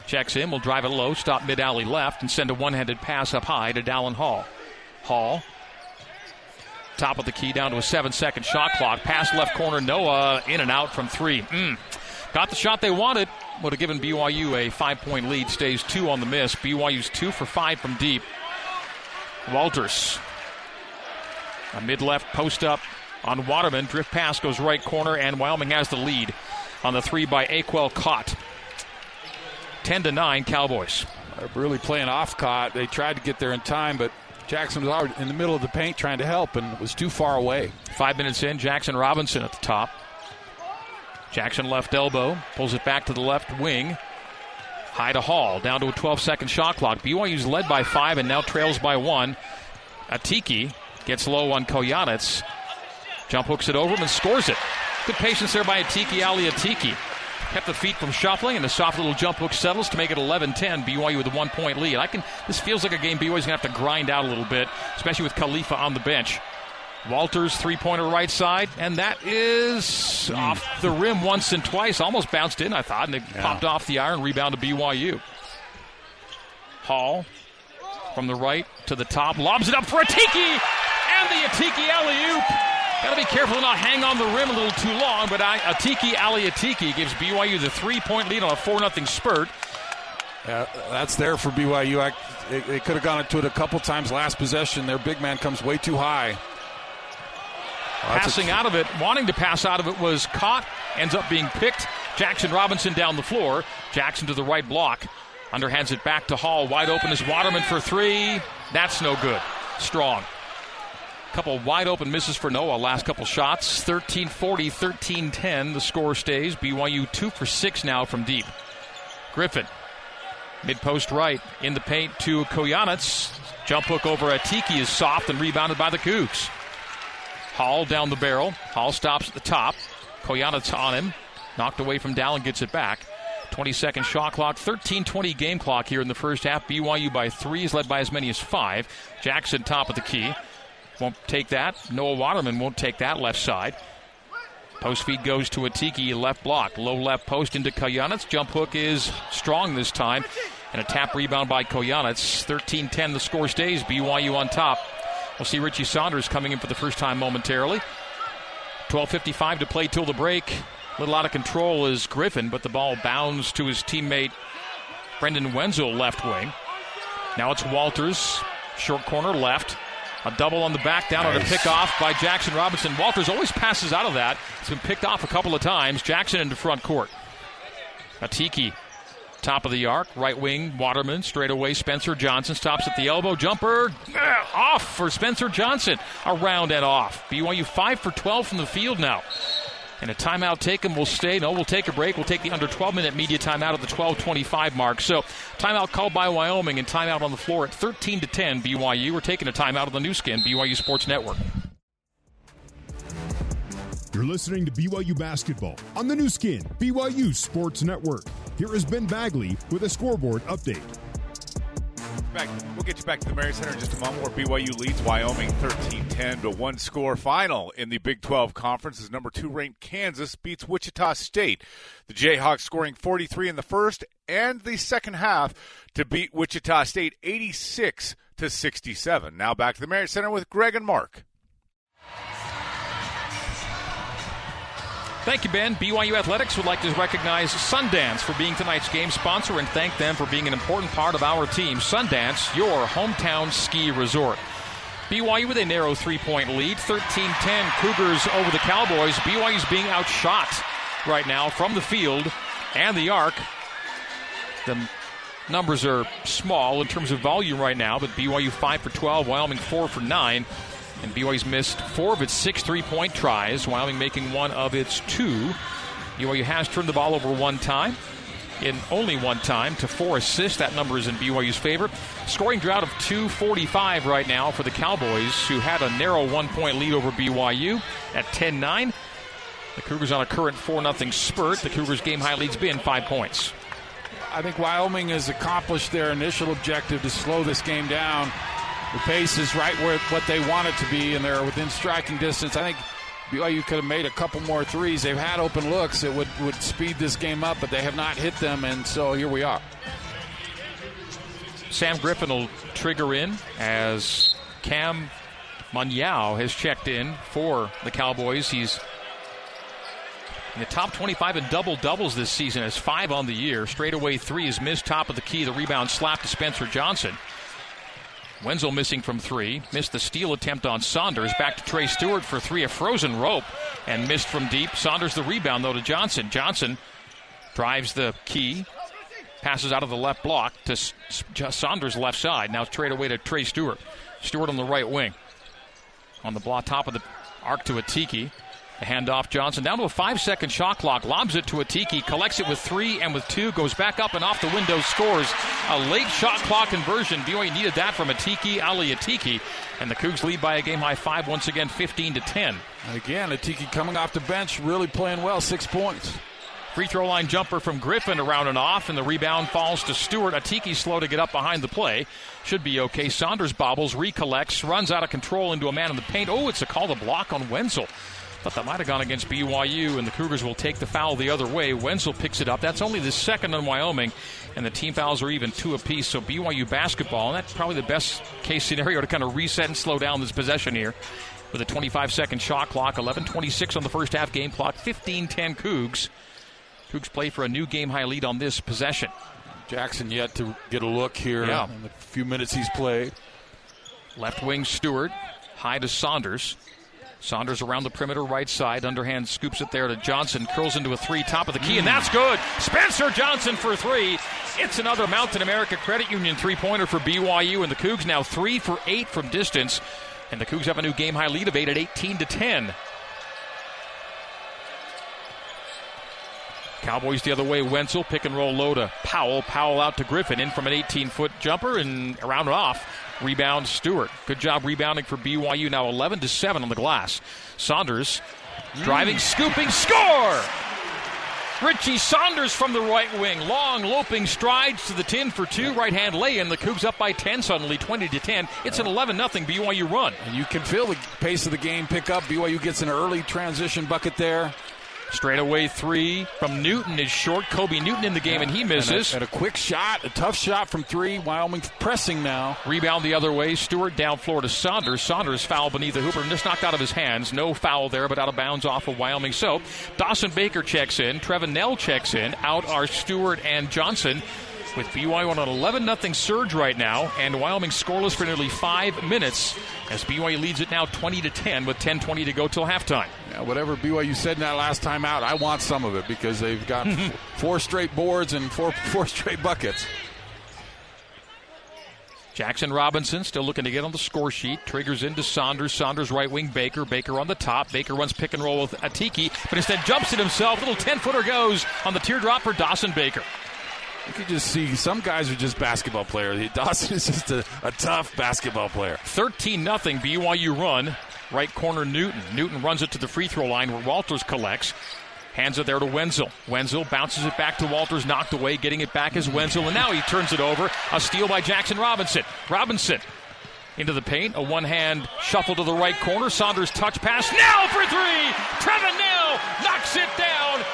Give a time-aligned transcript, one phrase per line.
[0.06, 2.98] Checks in, will drive it low, stop mid alley left, and send a one handed
[2.98, 4.44] pass up high to Dallin Hall.
[5.02, 5.42] Hall.
[6.96, 9.00] Top of the key down to a seven second shot clock.
[9.00, 9.80] Pass left corner.
[9.80, 11.42] Noah in and out from three.
[11.42, 11.78] Mm.
[12.32, 13.28] Got the shot they wanted.
[13.62, 15.48] Would have given BYU a five point lead.
[15.48, 16.54] Stays two on the miss.
[16.54, 18.22] BYU's two for five from deep.
[19.52, 20.18] Walters.
[21.74, 22.80] A mid left post up
[23.24, 23.86] on Waterman.
[23.86, 26.34] Drift pass goes right corner, and Wyoming has the lead
[26.84, 28.34] on the three by Akuel Kot.
[29.82, 31.06] 10 to 9, Cowboys.
[31.54, 32.74] Really playing off Kot.
[32.74, 34.12] They tried to get there in time, but
[34.50, 37.36] Jackson was in the middle of the paint trying to help and was too far
[37.36, 37.70] away.
[37.96, 39.90] Five minutes in, Jackson Robinson at the top.
[41.30, 43.96] Jackson left elbow, pulls it back to the left wing.
[44.90, 46.98] High to Hall, down to a 12 second shot clock.
[46.98, 49.36] BYU's led by five and now trails by one.
[50.08, 52.42] Atiki gets low on Kojenets.
[53.28, 54.56] Jump hooks it over him and scores it.
[55.06, 56.96] Good patience there by Atiki Ali Atiki
[57.50, 60.18] kept the feet from shuffling, and the soft little jump hook settles to make it
[60.18, 60.84] 11-10.
[60.84, 61.96] BYU with a one-point lead.
[61.96, 62.22] I can.
[62.46, 65.24] This feels like a game BYU's gonna have to grind out a little bit, especially
[65.24, 66.38] with Khalifa on the bench.
[67.08, 70.36] Walters three-pointer right side, and that is mm.
[70.36, 72.00] off the rim once and twice.
[72.00, 73.42] Almost bounced in, I thought, and it yeah.
[73.42, 74.22] popped off the iron.
[74.22, 75.20] Rebound to BYU.
[76.82, 77.24] Hall
[78.14, 80.60] from the right to the top, lobs it up for Atiki,
[81.18, 82.69] and the Atiki alley oop.
[83.02, 85.40] Got to be careful to not hang on the rim a little too long, but
[85.40, 89.48] Atiki Ali Atiki gives BYU the three point lead on a 4 0 spurt.
[90.46, 92.00] Yeah, that's there for BYU.
[92.00, 92.12] I,
[92.50, 94.86] they, they could have gone into it a couple times last possession.
[94.86, 96.36] Their big man comes way too high.
[98.00, 100.66] Passing out of it, wanting to pass out of it, was caught,
[100.96, 101.86] ends up being picked.
[102.16, 103.62] Jackson Robinson down the floor.
[103.92, 105.06] Jackson to the right block.
[105.52, 106.66] Underhands it back to Hall.
[106.66, 108.40] Wide open is Waterman for three.
[108.72, 109.40] That's no good.
[109.78, 110.22] Strong.
[111.32, 112.76] Couple wide open misses for Noah.
[112.76, 113.82] Last couple shots.
[113.84, 115.72] 13 40, 13 10.
[115.72, 116.56] The score stays.
[116.56, 118.44] BYU 2 for 6 now from deep.
[119.32, 119.66] Griffin.
[120.64, 121.40] Mid post right.
[121.62, 123.32] In the paint to Kojenets.
[123.66, 126.48] Jump hook over Atiki is soft and rebounded by the Cougs.
[127.54, 128.50] Hall down the barrel.
[128.50, 129.76] Hall stops at the top.
[130.22, 131.14] Kojenets on him.
[131.56, 133.00] Knocked away from Dallin, gets it back.
[133.52, 136.66] 20 second shot clock, 13 20 game clock here in the first half.
[136.66, 138.88] BYU by three is led by as many as five.
[139.22, 140.32] Jackson top of the key.
[141.00, 141.90] Won't take that.
[141.90, 143.74] Noah Waterman won't take that left side.
[144.80, 146.78] Post feed goes to Atiki, left block.
[146.78, 148.28] Low left post into Kojenets.
[148.28, 150.24] Jump hook is strong this time.
[150.72, 152.44] And a tap rebound by Kojenets.
[152.44, 153.82] 13 10, the score stays.
[153.82, 154.78] BYU on top.
[155.38, 157.80] We'll see Richie Saunders coming in for the first time momentarily.
[158.88, 160.50] 12.55 to play till the break.
[160.50, 164.32] A little out of control is Griffin, but the ball bounds to his teammate
[165.20, 166.52] Brendan Wenzel, left wing.
[167.36, 168.40] Now it's Walters,
[168.76, 169.76] short corner left.
[170.24, 171.36] A double on the back down nice.
[171.36, 172.96] on a pick off by Jackson Robinson.
[172.98, 174.36] Walters always passes out of that.
[174.60, 176.02] It's been picked off a couple of times.
[176.02, 177.08] Jackson into front court.
[178.20, 178.74] Atiki,
[179.40, 183.34] top of the arc, right wing, Waterman, straight away, Spencer Johnson stops at the elbow,
[183.34, 187.26] jumper, eh, off for Spencer Johnson, around and off.
[187.30, 189.22] BYU 5 for 12 from the field now.
[190.00, 191.38] And a timeout taken will stay.
[191.38, 192.16] No, we'll take a break.
[192.16, 195.00] We'll take the under 12 minute media timeout at the 12:25 mark.
[195.00, 195.22] So,
[195.58, 198.62] timeout called by Wyoming and timeout on the floor at 13 to 10.
[198.62, 199.12] BYU.
[199.12, 201.36] We're taking a timeout of the Nu Skin BYU Sports Network.
[204.12, 208.24] You're listening to BYU basketball on the Nu Skin BYU Sports Network.
[208.58, 210.82] Here is Ben Bagley with a scoreboard update.
[212.32, 214.78] Back, we'll get you back to the Marriott Center in just a moment where BYU
[214.78, 219.48] leads Wyoming 13-10 to one score final in the Big 12 Conference as number two
[219.48, 221.64] ranked Kansas beats Wichita State.
[222.06, 225.54] The Jayhawks scoring 43 in the first and the second half
[225.94, 229.36] to beat Wichita State 86 to 67.
[229.36, 231.24] Now back to the Marriott Center with Greg and Mark.
[235.30, 235.76] Thank you, Ben.
[235.76, 240.16] BYU Athletics would like to recognize Sundance for being tonight's game sponsor and thank them
[240.16, 241.78] for being an important part of our team.
[241.78, 244.40] Sundance, your hometown ski resort.
[245.08, 249.14] BYU with a narrow three point lead, 13 10 Cougars over the Cowboys.
[249.18, 250.48] BYU's being outshot
[251.06, 252.26] right now from the field
[252.74, 253.34] and the arc.
[254.66, 254.76] The
[255.48, 259.58] numbers are small in terms of volume right now, but BYU 5 for 12, Wyoming
[259.58, 260.44] 4 for 9.
[261.02, 265.00] And BYU's missed four of its six three point tries, Wyoming making one of its
[265.00, 265.50] two.
[266.18, 267.96] BYU has turned the ball over one time,
[268.62, 270.58] in only one time, to four assists.
[270.58, 271.88] That number is in BYU's favor.
[272.26, 276.76] Scoring drought of 245 right now for the Cowboys, who had a narrow one point
[276.76, 277.82] lead over BYU
[278.14, 278.92] at 10 9.
[279.76, 281.58] The Cougars on a current 4 0 spurt.
[281.60, 283.52] The Cougars' game high lead's been five points.
[284.32, 288.30] I think Wyoming has accomplished their initial objective to slow this game down
[288.92, 292.18] the pace is right where what they want it to be, and they're within striking
[292.18, 292.56] distance.
[292.56, 292.76] I think
[293.30, 295.02] BYU could have made a couple more threes.
[295.02, 298.16] They've had open looks that would, would speed this game up, but they have not
[298.16, 299.62] hit them, and so here we are.
[301.70, 305.08] Sam Griffin will trigger in as Cam
[305.72, 308.50] Manyawu has checked in for the Cowboys.
[308.50, 308.80] He's
[310.54, 313.68] in the top 25 in double doubles this season, has five on the year.
[313.68, 315.44] Straightaway three is missed, top of the key.
[315.44, 317.16] The rebound slap to Spencer Johnson.
[318.44, 319.62] Wenzel missing from three.
[319.72, 321.32] Missed the steal attempt on Saunders.
[321.38, 322.62] Back to Trey Stewart for three.
[322.62, 323.44] A frozen rope
[323.86, 324.74] and missed from deep.
[324.76, 326.30] Saunders the rebound, though, to Johnson.
[326.30, 326.78] Johnson
[327.54, 328.64] drives the key.
[329.42, 330.76] Passes out of the left block to
[331.50, 332.52] Saunders' left side.
[332.52, 333.78] Now trade away to Trey Stewart.
[334.20, 335.14] Stewart on the right wing.
[336.24, 337.02] On the block, top of the
[337.42, 338.30] arc to Atiki.
[338.80, 341.04] The handoff Johnson down to a five second shot clock.
[341.04, 342.04] Lobs it to Atiki.
[342.06, 343.52] Collects it with three and with two.
[343.52, 344.80] Goes back up and off the window.
[344.80, 345.30] Scores
[345.68, 347.20] a late shot clock conversion.
[347.20, 349.38] BYU needed that from Atiki Ali Atiki.
[349.80, 352.56] And the Cougs lead by a game high five once again, 15 to 10.
[352.88, 355.42] And again, Atiki coming off the bench, really playing well.
[355.42, 356.16] Six points.
[356.74, 360.32] Free throw line jumper from Griffin around and off, and the rebound falls to Stewart.
[360.32, 362.06] Atiki slow to get up behind the play.
[362.44, 363.10] Should be okay.
[363.10, 366.30] Saunders bobbles, recollects, runs out of control into a man in the paint.
[366.30, 367.86] Oh, it's a call to block on Wenzel.
[368.42, 371.28] Thought that might have gone against BYU, and the Cougars will take the foul the
[371.28, 371.74] other way.
[371.74, 372.62] Wenzel picks it up.
[372.62, 374.12] That's only the second on Wyoming,
[374.56, 376.06] and the team fouls are even two apiece.
[376.06, 379.76] So BYU basketball, and that's probably the best case scenario to kind of reset and
[379.76, 380.94] slow down this possession here.
[381.52, 386.08] With a 25 second shot clock, 11:26 on the first half game clock, 15-10 Cougs.
[386.90, 389.10] Cougs play for a new game high lead on this possession.
[389.68, 391.66] Jackson yet to get a look here yeah.
[391.66, 393.12] in the few minutes he's played.
[394.16, 395.12] Left wing Stewart,
[395.56, 396.56] high to Saunders.
[397.20, 398.84] Saunders around the perimeter right side.
[398.84, 400.46] Underhand scoops it there to Johnson.
[400.54, 402.38] Curls into a three, top of the key, and that's good.
[402.58, 404.18] Spencer Johnson for three.
[404.58, 408.58] It's another Mountain America Credit Union three pointer for BYU, and the Cougs now three
[408.58, 409.80] for eight from distance.
[410.32, 412.74] And the Cougs have a new game high lead of eight at 18 to 10.
[416.82, 417.60] Cowboys the other way.
[417.62, 419.42] Wenzel pick and roll low to Powell.
[419.42, 422.86] Powell out to Griffin in from an 18 foot jumper and around and off.
[423.22, 424.10] Rebound Stewart.
[424.26, 425.70] Good job rebounding for BYU.
[425.70, 427.20] Now 11 to 7 on the glass.
[427.56, 428.20] Saunders
[428.82, 429.20] driving, mm.
[429.20, 430.40] scooping, score!
[431.62, 433.38] Richie Saunders from the right wing.
[433.40, 435.74] Long loping strides to the 10 for 2.
[435.74, 436.48] Right hand lay in.
[436.48, 438.48] The Cougs up by 10 suddenly, 20 to 10.
[438.64, 440.14] It's an 11 0 BYU run.
[440.24, 442.22] And you can feel the pace of the game pick up.
[442.24, 444.54] BYU gets an early transition bucket there.
[445.12, 447.44] Straightaway three from Newton is short.
[447.50, 449.12] Kobe Newton in the game, and he misses.
[449.12, 451.18] And a, and a, quick shot, a tough shot from three.
[451.18, 452.56] Wyoming pressing now.
[452.66, 453.54] Rebound the other way.
[453.54, 455.02] Stewart down floor to Saunders.
[455.02, 457.32] Saunders foul beneath the hooper and just knocked out of his hands.
[457.32, 459.32] No foul there, but out of bounds off of Wyoming.
[459.32, 459.60] So
[459.96, 461.20] Dawson Baker checks in.
[461.20, 462.34] Trevin Knell checks in.
[462.42, 464.22] Out are Stewart and Johnson
[464.76, 469.02] with BYU on an 11 0 surge right now, and Wyoming scoreless for nearly five
[469.04, 469.56] minutes
[469.90, 473.08] as BYU leads it now 20 to 10 with 10:20 to go till halftime.
[473.30, 476.40] Yeah, whatever BYU said in that last time out, I want some of it because
[476.40, 476.86] they've got
[477.36, 479.84] four straight boards and four four straight buckets.
[482.32, 484.60] Jackson Robinson still looking to get on the score sheet.
[484.64, 485.74] Triggers into Saunders.
[485.74, 486.84] Saunders right wing Baker.
[486.86, 487.70] Baker on the top.
[487.70, 490.60] Baker runs pick and roll with Atiki, but instead jumps it himself.
[490.60, 493.22] Little 10 footer goes on the teardrop for Dawson Baker.
[494.10, 496.50] You can just see some guys are just basketball players.
[496.54, 498.98] Dawson is just a, a tough basketball player.
[499.04, 500.96] 13 0 BYU run.
[501.30, 502.20] Right corner Newton.
[502.34, 504.74] Newton runs it to the free throw line where Walters collects.
[505.34, 506.28] Hands it there to Wenzel.
[506.48, 509.92] Wenzel bounces it back to Walters, knocked away, getting it back as Wenzel, and now
[509.92, 510.68] he turns it over.
[510.90, 512.24] A steal by Jackson Robinson.
[512.48, 513.00] Robinson
[513.78, 514.34] into the paint.
[514.34, 516.30] A one hand shuffle to the right corner.
[516.30, 517.30] Saunders touch pass.
[517.32, 518.32] Now for three.
[518.58, 520.64] Trevin Knell knocks it down.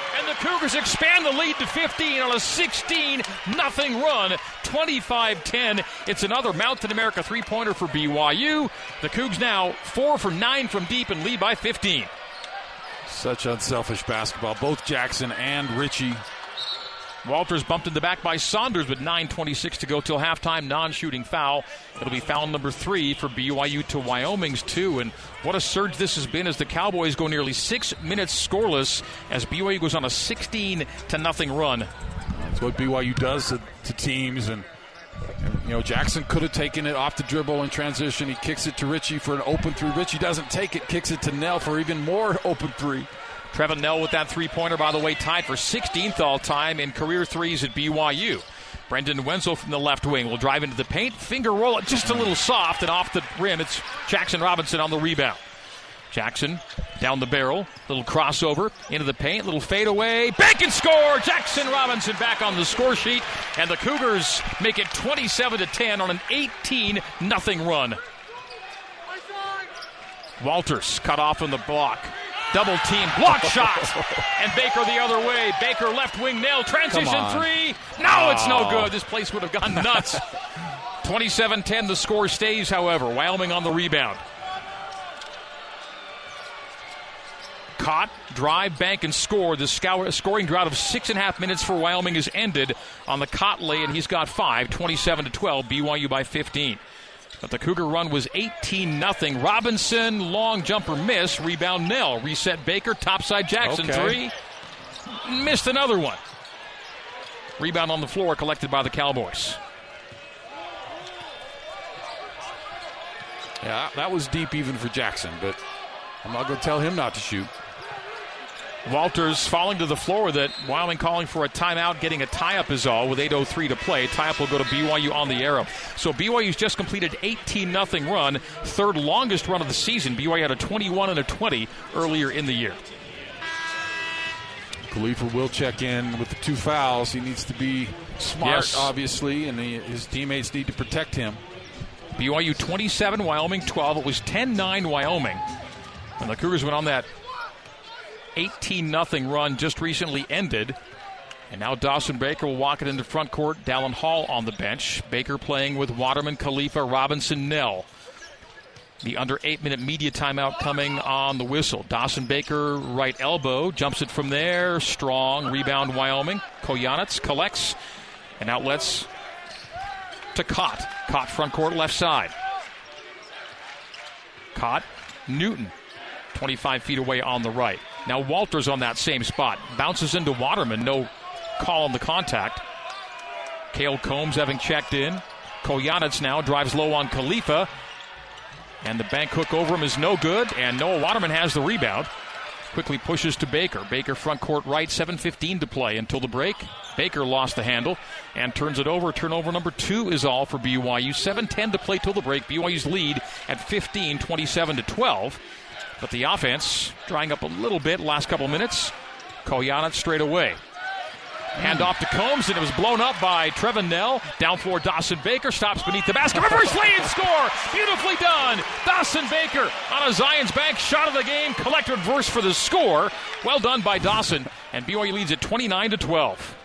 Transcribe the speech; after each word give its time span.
Cougars 0.40 0.74
expand 0.74 1.24
the 1.24 1.30
lead 1.30 1.56
to 1.56 1.66
15 1.66 2.20
on 2.20 2.36
a 2.36 2.40
16 2.40 3.22
nothing 3.56 4.00
run. 4.00 4.36
25 4.64 5.44
10. 5.44 5.80
It's 6.06 6.22
another 6.22 6.52
Mountain 6.52 6.92
America 6.92 7.22
three 7.22 7.42
pointer 7.42 7.74
for 7.74 7.86
BYU. 7.88 8.70
The 9.02 9.08
Cougs 9.08 9.40
now 9.40 9.72
four 9.72 10.18
for 10.18 10.30
nine 10.30 10.68
from 10.68 10.84
deep 10.84 11.10
and 11.10 11.24
lead 11.24 11.40
by 11.40 11.54
15. 11.54 12.04
Such 13.08 13.46
unselfish 13.46 14.02
basketball. 14.02 14.56
Both 14.60 14.84
Jackson 14.84 15.32
and 15.32 15.70
Richie 15.70 16.14
Walters 17.28 17.64
bumped 17.64 17.86
in 17.86 17.94
the 17.94 18.00
back 18.00 18.22
by 18.22 18.36
Saunders 18.36 18.88
with 18.88 18.98
9.26 18.98 19.78
to 19.78 19.86
go 19.86 20.00
till 20.00 20.18
halftime. 20.18 20.68
Non 20.68 20.92
shooting 20.92 21.24
foul. 21.24 21.64
It'll 21.96 22.10
be 22.10 22.20
foul 22.20 22.46
number 22.46 22.70
three 22.70 23.14
for 23.14 23.28
BYU 23.28 23.86
to 23.88 23.98
Wyoming's 23.98 24.62
two. 24.62 25.00
And 25.00 25.10
what 25.42 25.54
a 25.54 25.60
surge 25.60 25.96
this 25.96 26.14
has 26.16 26.26
been 26.26 26.46
as 26.46 26.56
the 26.56 26.64
Cowboys 26.64 27.16
go 27.16 27.26
nearly 27.26 27.52
six 27.52 27.94
minutes 28.02 28.46
scoreless 28.46 29.02
as 29.30 29.44
BYU 29.44 29.80
goes 29.80 29.94
on 29.94 30.04
a 30.04 30.10
16 30.10 30.86
to 31.08 31.18
nothing 31.18 31.52
run. 31.52 31.86
That's 32.40 32.60
what 32.60 32.76
BYU 32.76 33.14
does 33.16 33.48
to, 33.48 33.60
to 33.84 33.92
teams. 33.92 34.48
And, 34.48 34.62
and, 35.44 35.58
you 35.64 35.70
know, 35.70 35.82
Jackson 35.82 36.24
could 36.24 36.42
have 36.42 36.52
taken 36.52 36.86
it 36.86 36.94
off 36.94 37.16
the 37.16 37.22
dribble 37.24 37.62
in 37.64 37.70
transition. 37.70 38.28
He 38.28 38.34
kicks 38.36 38.66
it 38.66 38.76
to 38.78 38.86
Richie 38.86 39.18
for 39.18 39.34
an 39.34 39.42
open 39.46 39.74
three. 39.74 39.90
Richie 39.90 40.18
doesn't 40.18 40.50
take 40.50 40.76
it, 40.76 40.86
kicks 40.88 41.10
it 41.10 41.22
to 41.22 41.32
Knell 41.32 41.58
for 41.58 41.80
even 41.80 42.00
more 42.02 42.38
open 42.44 42.68
three. 42.78 43.06
Trevin 43.52 43.80
Knell 43.80 44.00
with 44.00 44.10
that 44.10 44.28
three 44.28 44.48
pointer, 44.48 44.76
by 44.76 44.92
the 44.92 44.98
way, 44.98 45.14
tied 45.14 45.44
for 45.44 45.54
16th 45.54 46.20
all 46.20 46.38
time 46.38 46.80
in 46.80 46.92
career 46.92 47.24
threes 47.24 47.64
at 47.64 47.70
BYU. 47.70 48.42
Brendan 48.88 49.24
Wenzel 49.24 49.56
from 49.56 49.70
the 49.70 49.80
left 49.80 50.06
wing 50.06 50.28
will 50.28 50.36
drive 50.36 50.62
into 50.62 50.76
the 50.76 50.84
paint, 50.84 51.14
finger 51.14 51.52
roll 51.52 51.78
it 51.78 51.86
just 51.86 52.10
a 52.10 52.14
little 52.14 52.36
soft, 52.36 52.82
and 52.82 52.90
off 52.90 53.12
the 53.12 53.22
rim, 53.40 53.60
it's 53.60 53.80
Jackson 54.08 54.40
Robinson 54.40 54.80
on 54.80 54.90
the 54.90 54.98
rebound. 54.98 55.38
Jackson 56.12 56.60
down 57.00 57.20
the 57.20 57.26
barrel, 57.26 57.66
little 57.88 58.04
crossover 58.04 58.70
into 58.90 59.04
the 59.04 59.12
paint, 59.12 59.44
little 59.44 59.60
fadeaway, 59.60 60.30
bank 60.30 60.62
and 60.62 60.72
score. 60.72 61.18
Jackson 61.18 61.66
Robinson 61.68 62.16
back 62.18 62.42
on 62.42 62.56
the 62.56 62.64
score 62.64 62.94
sheet, 62.96 63.22
and 63.58 63.68
the 63.68 63.76
Cougars 63.76 64.40
make 64.62 64.78
it 64.78 64.86
27 64.94 65.58
to 65.58 65.66
10 65.66 66.00
on 66.00 66.10
an 66.10 66.20
18 66.30 67.00
nothing 67.20 67.66
run. 67.66 67.96
Walters 70.44 71.00
cut 71.00 71.18
off 71.18 71.42
on 71.42 71.50
the 71.50 71.58
block. 71.66 71.98
Double 72.52 72.78
team, 72.86 73.08
block 73.18 73.42
shot, 73.44 73.78
and 74.40 74.52
Baker 74.54 74.84
the 74.84 74.98
other 74.98 75.18
way. 75.26 75.52
Baker 75.60 75.88
left 75.88 76.20
wing 76.20 76.40
nail, 76.40 76.62
transition 76.62 77.06
three. 77.30 77.74
No, 78.02 78.30
it's 78.30 78.46
no 78.46 78.70
good. 78.70 78.92
This 78.92 79.04
place 79.04 79.32
would 79.32 79.42
have 79.42 79.52
gone 79.52 79.74
nuts. 79.74 80.16
27 81.04 81.62
10, 81.62 81.86
the 81.86 81.96
score 81.96 82.28
stays, 82.28 82.68
however. 82.68 83.08
Wyoming 83.08 83.52
on 83.52 83.62
the 83.62 83.70
rebound. 83.70 84.18
Caught, 87.78 88.10
drive, 88.34 88.78
bank, 88.78 89.04
and 89.04 89.14
score. 89.14 89.54
The 89.56 89.68
scoring 89.68 90.46
drought 90.46 90.66
of 90.66 90.76
six 90.76 91.10
and 91.10 91.18
a 91.18 91.22
half 91.22 91.38
minutes 91.38 91.62
for 91.62 91.78
Wyoming 91.78 92.16
is 92.16 92.28
ended 92.34 92.72
on 93.06 93.20
the 93.20 93.26
Kot 93.26 93.60
lay, 93.62 93.84
and 93.84 93.94
he's 93.94 94.06
got 94.06 94.28
five, 94.28 94.70
27 94.70 95.26
to 95.26 95.30
12, 95.30 95.66
BYU 95.66 96.08
by 96.08 96.24
15. 96.24 96.78
But 97.40 97.50
the 97.50 97.58
Cougar 97.58 97.86
run 97.86 98.10
was 98.10 98.26
18 98.34 99.00
0. 99.00 99.40
Robinson, 99.40 100.32
long 100.32 100.62
jumper 100.62 100.96
miss. 100.96 101.40
Rebound 101.40 101.88
Knell. 101.88 102.20
Reset 102.20 102.64
Baker. 102.64 102.94
Topside 102.94 103.48
Jackson, 103.48 103.90
Okay. 103.90 104.30
Three. 105.28 105.42
Missed 105.44 105.66
another 105.66 105.98
one. 105.98 106.16
Rebound 107.60 107.90
on 107.90 108.00
the 108.00 108.06
floor 108.08 108.34
collected 108.36 108.70
by 108.70 108.82
the 108.82 108.90
Cowboys. 108.90 109.54
Yeah, 113.62 113.88
that 113.96 114.10
was 114.10 114.28
deep 114.28 114.54
even 114.54 114.76
for 114.76 114.88
Jackson, 114.88 115.30
but 115.40 115.56
I'm 116.24 116.32
not 116.32 116.46
going 116.46 116.58
to 116.58 116.64
tell 116.64 116.80
him 116.80 116.94
not 116.94 117.14
to 117.14 117.20
shoot. 117.20 117.46
Walters 118.92 119.48
falling 119.48 119.78
to 119.78 119.86
the 119.86 119.96
floor 119.96 120.24
with 120.24 120.36
that 120.36 120.52
Wyoming 120.68 120.98
calling 120.98 121.26
for 121.26 121.44
a 121.44 121.48
timeout, 121.48 122.00
getting 122.00 122.22
a 122.22 122.26
tie 122.26 122.58
up 122.58 122.70
is 122.70 122.86
all 122.86 123.08
with 123.08 123.18
8.03 123.18 123.68
to 123.68 123.76
play. 123.76 124.06
Tie 124.06 124.28
up 124.28 124.38
will 124.38 124.46
go 124.46 124.58
to 124.58 124.64
BYU 124.64 125.12
on 125.12 125.28
the 125.28 125.42
arrow. 125.42 125.66
So 125.96 126.12
BYU's 126.12 126.54
just 126.54 126.76
completed 126.76 127.16
18 127.22 127.72
0 127.72 128.12
run, 128.12 128.38
third 128.62 128.96
longest 128.96 129.48
run 129.48 129.60
of 129.60 129.66
the 129.66 129.74
season. 129.74 130.14
BYU 130.14 130.42
had 130.42 130.52
a 130.52 130.56
21 130.56 131.10
and 131.10 131.18
a 131.18 131.24
20 131.24 131.68
earlier 131.96 132.30
in 132.30 132.46
the 132.46 132.52
year. 132.52 132.74
Khalifa 134.90 135.26
will 135.36 135.48
check 135.48 135.82
in 135.82 136.18
with 136.18 136.28
the 136.28 136.36
two 136.36 136.56
fouls. 136.56 137.12
He 137.12 137.20
needs 137.20 137.44
to 137.44 137.54
be 137.54 137.88
smart, 138.18 138.64
yes. 138.64 138.76
obviously, 138.76 139.48
and 139.48 139.58
he, 139.58 139.78
his 139.78 140.06
teammates 140.06 140.54
need 140.54 140.68
to 140.68 140.72
protect 140.72 141.14
him. 141.14 141.36
BYU 142.12 142.56
27, 142.56 143.24
Wyoming 143.24 143.60
12. 143.62 143.98
It 143.98 144.06
was 144.06 144.20
10 144.20 144.54
9 144.54 144.88
Wyoming. 144.88 145.38
And 146.20 146.30
the 146.30 146.36
Cougars 146.36 146.64
went 146.64 146.74
on 146.74 146.86
that 146.86 147.04
18 148.36 148.90
0 148.90 149.30
run 149.30 149.56
just 149.56 149.80
recently 149.80 150.26
ended. 150.30 150.74
And 151.50 151.60
now 151.60 151.74
Dawson 151.74 152.18
Baker 152.18 152.46
will 152.46 152.56
walk 152.56 152.82
it 152.82 152.88
into 152.88 153.04
front 153.04 153.30
court. 153.30 153.58
Dallin 153.64 153.92
Hall 153.92 154.24
on 154.28 154.44
the 154.44 154.52
bench. 154.52 155.02
Baker 155.10 155.38
playing 155.38 155.76
with 155.76 155.90
Waterman, 155.90 156.36
Khalifa, 156.36 156.82
Robinson, 156.82 157.48
Knell. 157.48 157.84
The 159.02 159.18
under 159.18 159.38
eight 159.44 159.62
minute 159.62 159.80
media 159.80 160.10
timeout 160.10 160.58
coming 160.58 160.98
on 160.98 161.38
the 161.38 161.44
whistle. 161.44 161.84
Dawson 161.88 162.26
Baker, 162.26 162.76
right 162.76 163.14
elbow, 163.20 163.70
jumps 163.70 164.02
it 164.02 164.10
from 164.10 164.30
there. 164.30 164.80
Strong 164.80 165.46
rebound, 165.52 165.94
Wyoming. 165.94 166.40
Kojenets 166.62 167.20
collects 167.20 167.74
and 168.40 168.48
outlets 168.48 169.06
to 170.34 170.44
Kot. 170.44 170.82
Kot 171.08 171.28
front 171.28 171.52
court, 171.52 171.74
left 171.74 171.94
side. 171.94 172.30
Kot, 174.54 174.82
Newton, 175.28 175.70
25 176.34 176.82
feet 176.82 176.98
away 176.98 177.20
on 177.20 177.42
the 177.42 177.50
right. 177.50 177.78
Now 178.06 178.20
Walters 178.20 178.68
on 178.68 178.80
that 178.80 178.96
same 178.98 179.24
spot. 179.24 179.58
Bounces 179.76 180.14
into 180.14 180.32
Waterman. 180.32 180.84
No 180.84 181.08
call 181.60 181.84
on 181.84 181.92
the 181.92 181.98
contact. 181.98 182.60
Kael 183.72 184.00
Combs 184.02 184.36
having 184.36 184.58
checked 184.58 184.94
in. 184.94 185.20
Kojenets 185.62 186.22
now 186.22 186.40
drives 186.40 186.74
low 186.74 186.92
on 186.92 187.08
Khalifa. 187.08 187.68
And 188.84 189.00
the 189.00 189.04
bank 189.04 189.30
hook 189.30 189.52
over 189.52 189.74
him 189.74 189.82
is 189.82 189.98
no 189.98 190.16
good. 190.16 190.52
And 190.54 190.78
Noah 190.78 191.00
Waterman 191.00 191.30
has 191.30 191.54
the 191.54 191.60
rebound. 191.60 192.06
Quickly 192.72 192.98
pushes 192.98 193.36
to 193.36 193.46
Baker. 193.46 193.84
Baker 193.90 194.14
front 194.14 194.40
court 194.40 194.64
right. 194.66 194.88
7.15 194.88 195.60
to 195.60 195.66
play 195.66 195.96
until 195.96 196.20
the 196.20 196.28
break. 196.28 196.56
Baker 196.96 197.24
lost 197.24 197.56
the 197.56 197.62
handle 197.62 197.96
and 198.34 198.54
turns 198.54 198.78
it 198.78 198.86
over. 198.86 199.12
Turnover 199.12 199.50
number 199.50 199.70
two 199.70 200.10
is 200.10 200.24
all 200.24 200.46
for 200.46 200.58
BYU. 200.58 201.10
7.10 201.10 201.72
to 201.72 201.78
play 201.78 201.98
till 201.98 202.12
the 202.12 202.20
break. 202.20 202.44
BYU's 202.44 202.86
lead 202.86 203.20
at 203.48 203.66
15, 203.66 204.18
27 204.18 204.76
to 204.76 204.82
12. 204.82 205.40
But 206.00 206.10
the 206.10 206.24
offense 206.24 206.92
drying 207.06 207.32
up 207.32 207.42
a 207.42 207.46
little 207.46 207.80
bit 207.80 208.00
last 208.00 208.28
couple 208.28 208.48
minutes. 208.48 208.92
Kojenets 209.44 209.94
straight 209.94 210.20
away. 210.20 210.54
Hand 211.56 211.80
off 211.80 211.98
to 212.00 212.06
Combs, 212.06 212.48
and 212.48 212.56
it 212.58 212.60
was 212.60 212.70
blown 212.72 213.00
up 213.00 213.18
by 213.18 213.48
Trevin 213.50 213.88
Knell. 213.88 214.20
Down 214.38 214.58
floor, 214.58 214.78
Dawson 214.78 215.18
Baker 215.24 215.50
stops 215.50 215.82
beneath 215.82 216.04
the 216.04 216.12
basket. 216.12 216.42
Reverse 216.42 216.74
lay 216.76 216.90
and 216.98 217.04
score. 217.06 217.48
Beautifully 217.72 218.14
done. 218.16 218.62
Dawson 218.84 219.24
Baker 219.30 219.70
on 219.90 220.02
a 220.02 220.12
Zions 220.12 220.54
Bank 220.54 220.76
shot 220.76 221.08
of 221.08 221.14
the 221.14 221.22
game. 221.22 221.54
Collector 221.54 221.92
reverse 221.92 222.28
for 222.28 222.42
the 222.42 222.52
score. 222.52 223.10
Well 223.42 223.58
done 223.58 223.80
by 223.80 223.96
Dawson. 223.96 224.46
And 224.74 224.84
BYU 224.84 225.14
leads 225.14 225.32
at 225.32 225.40
29 225.40 225.90
to 225.90 225.96
12. 225.96 226.56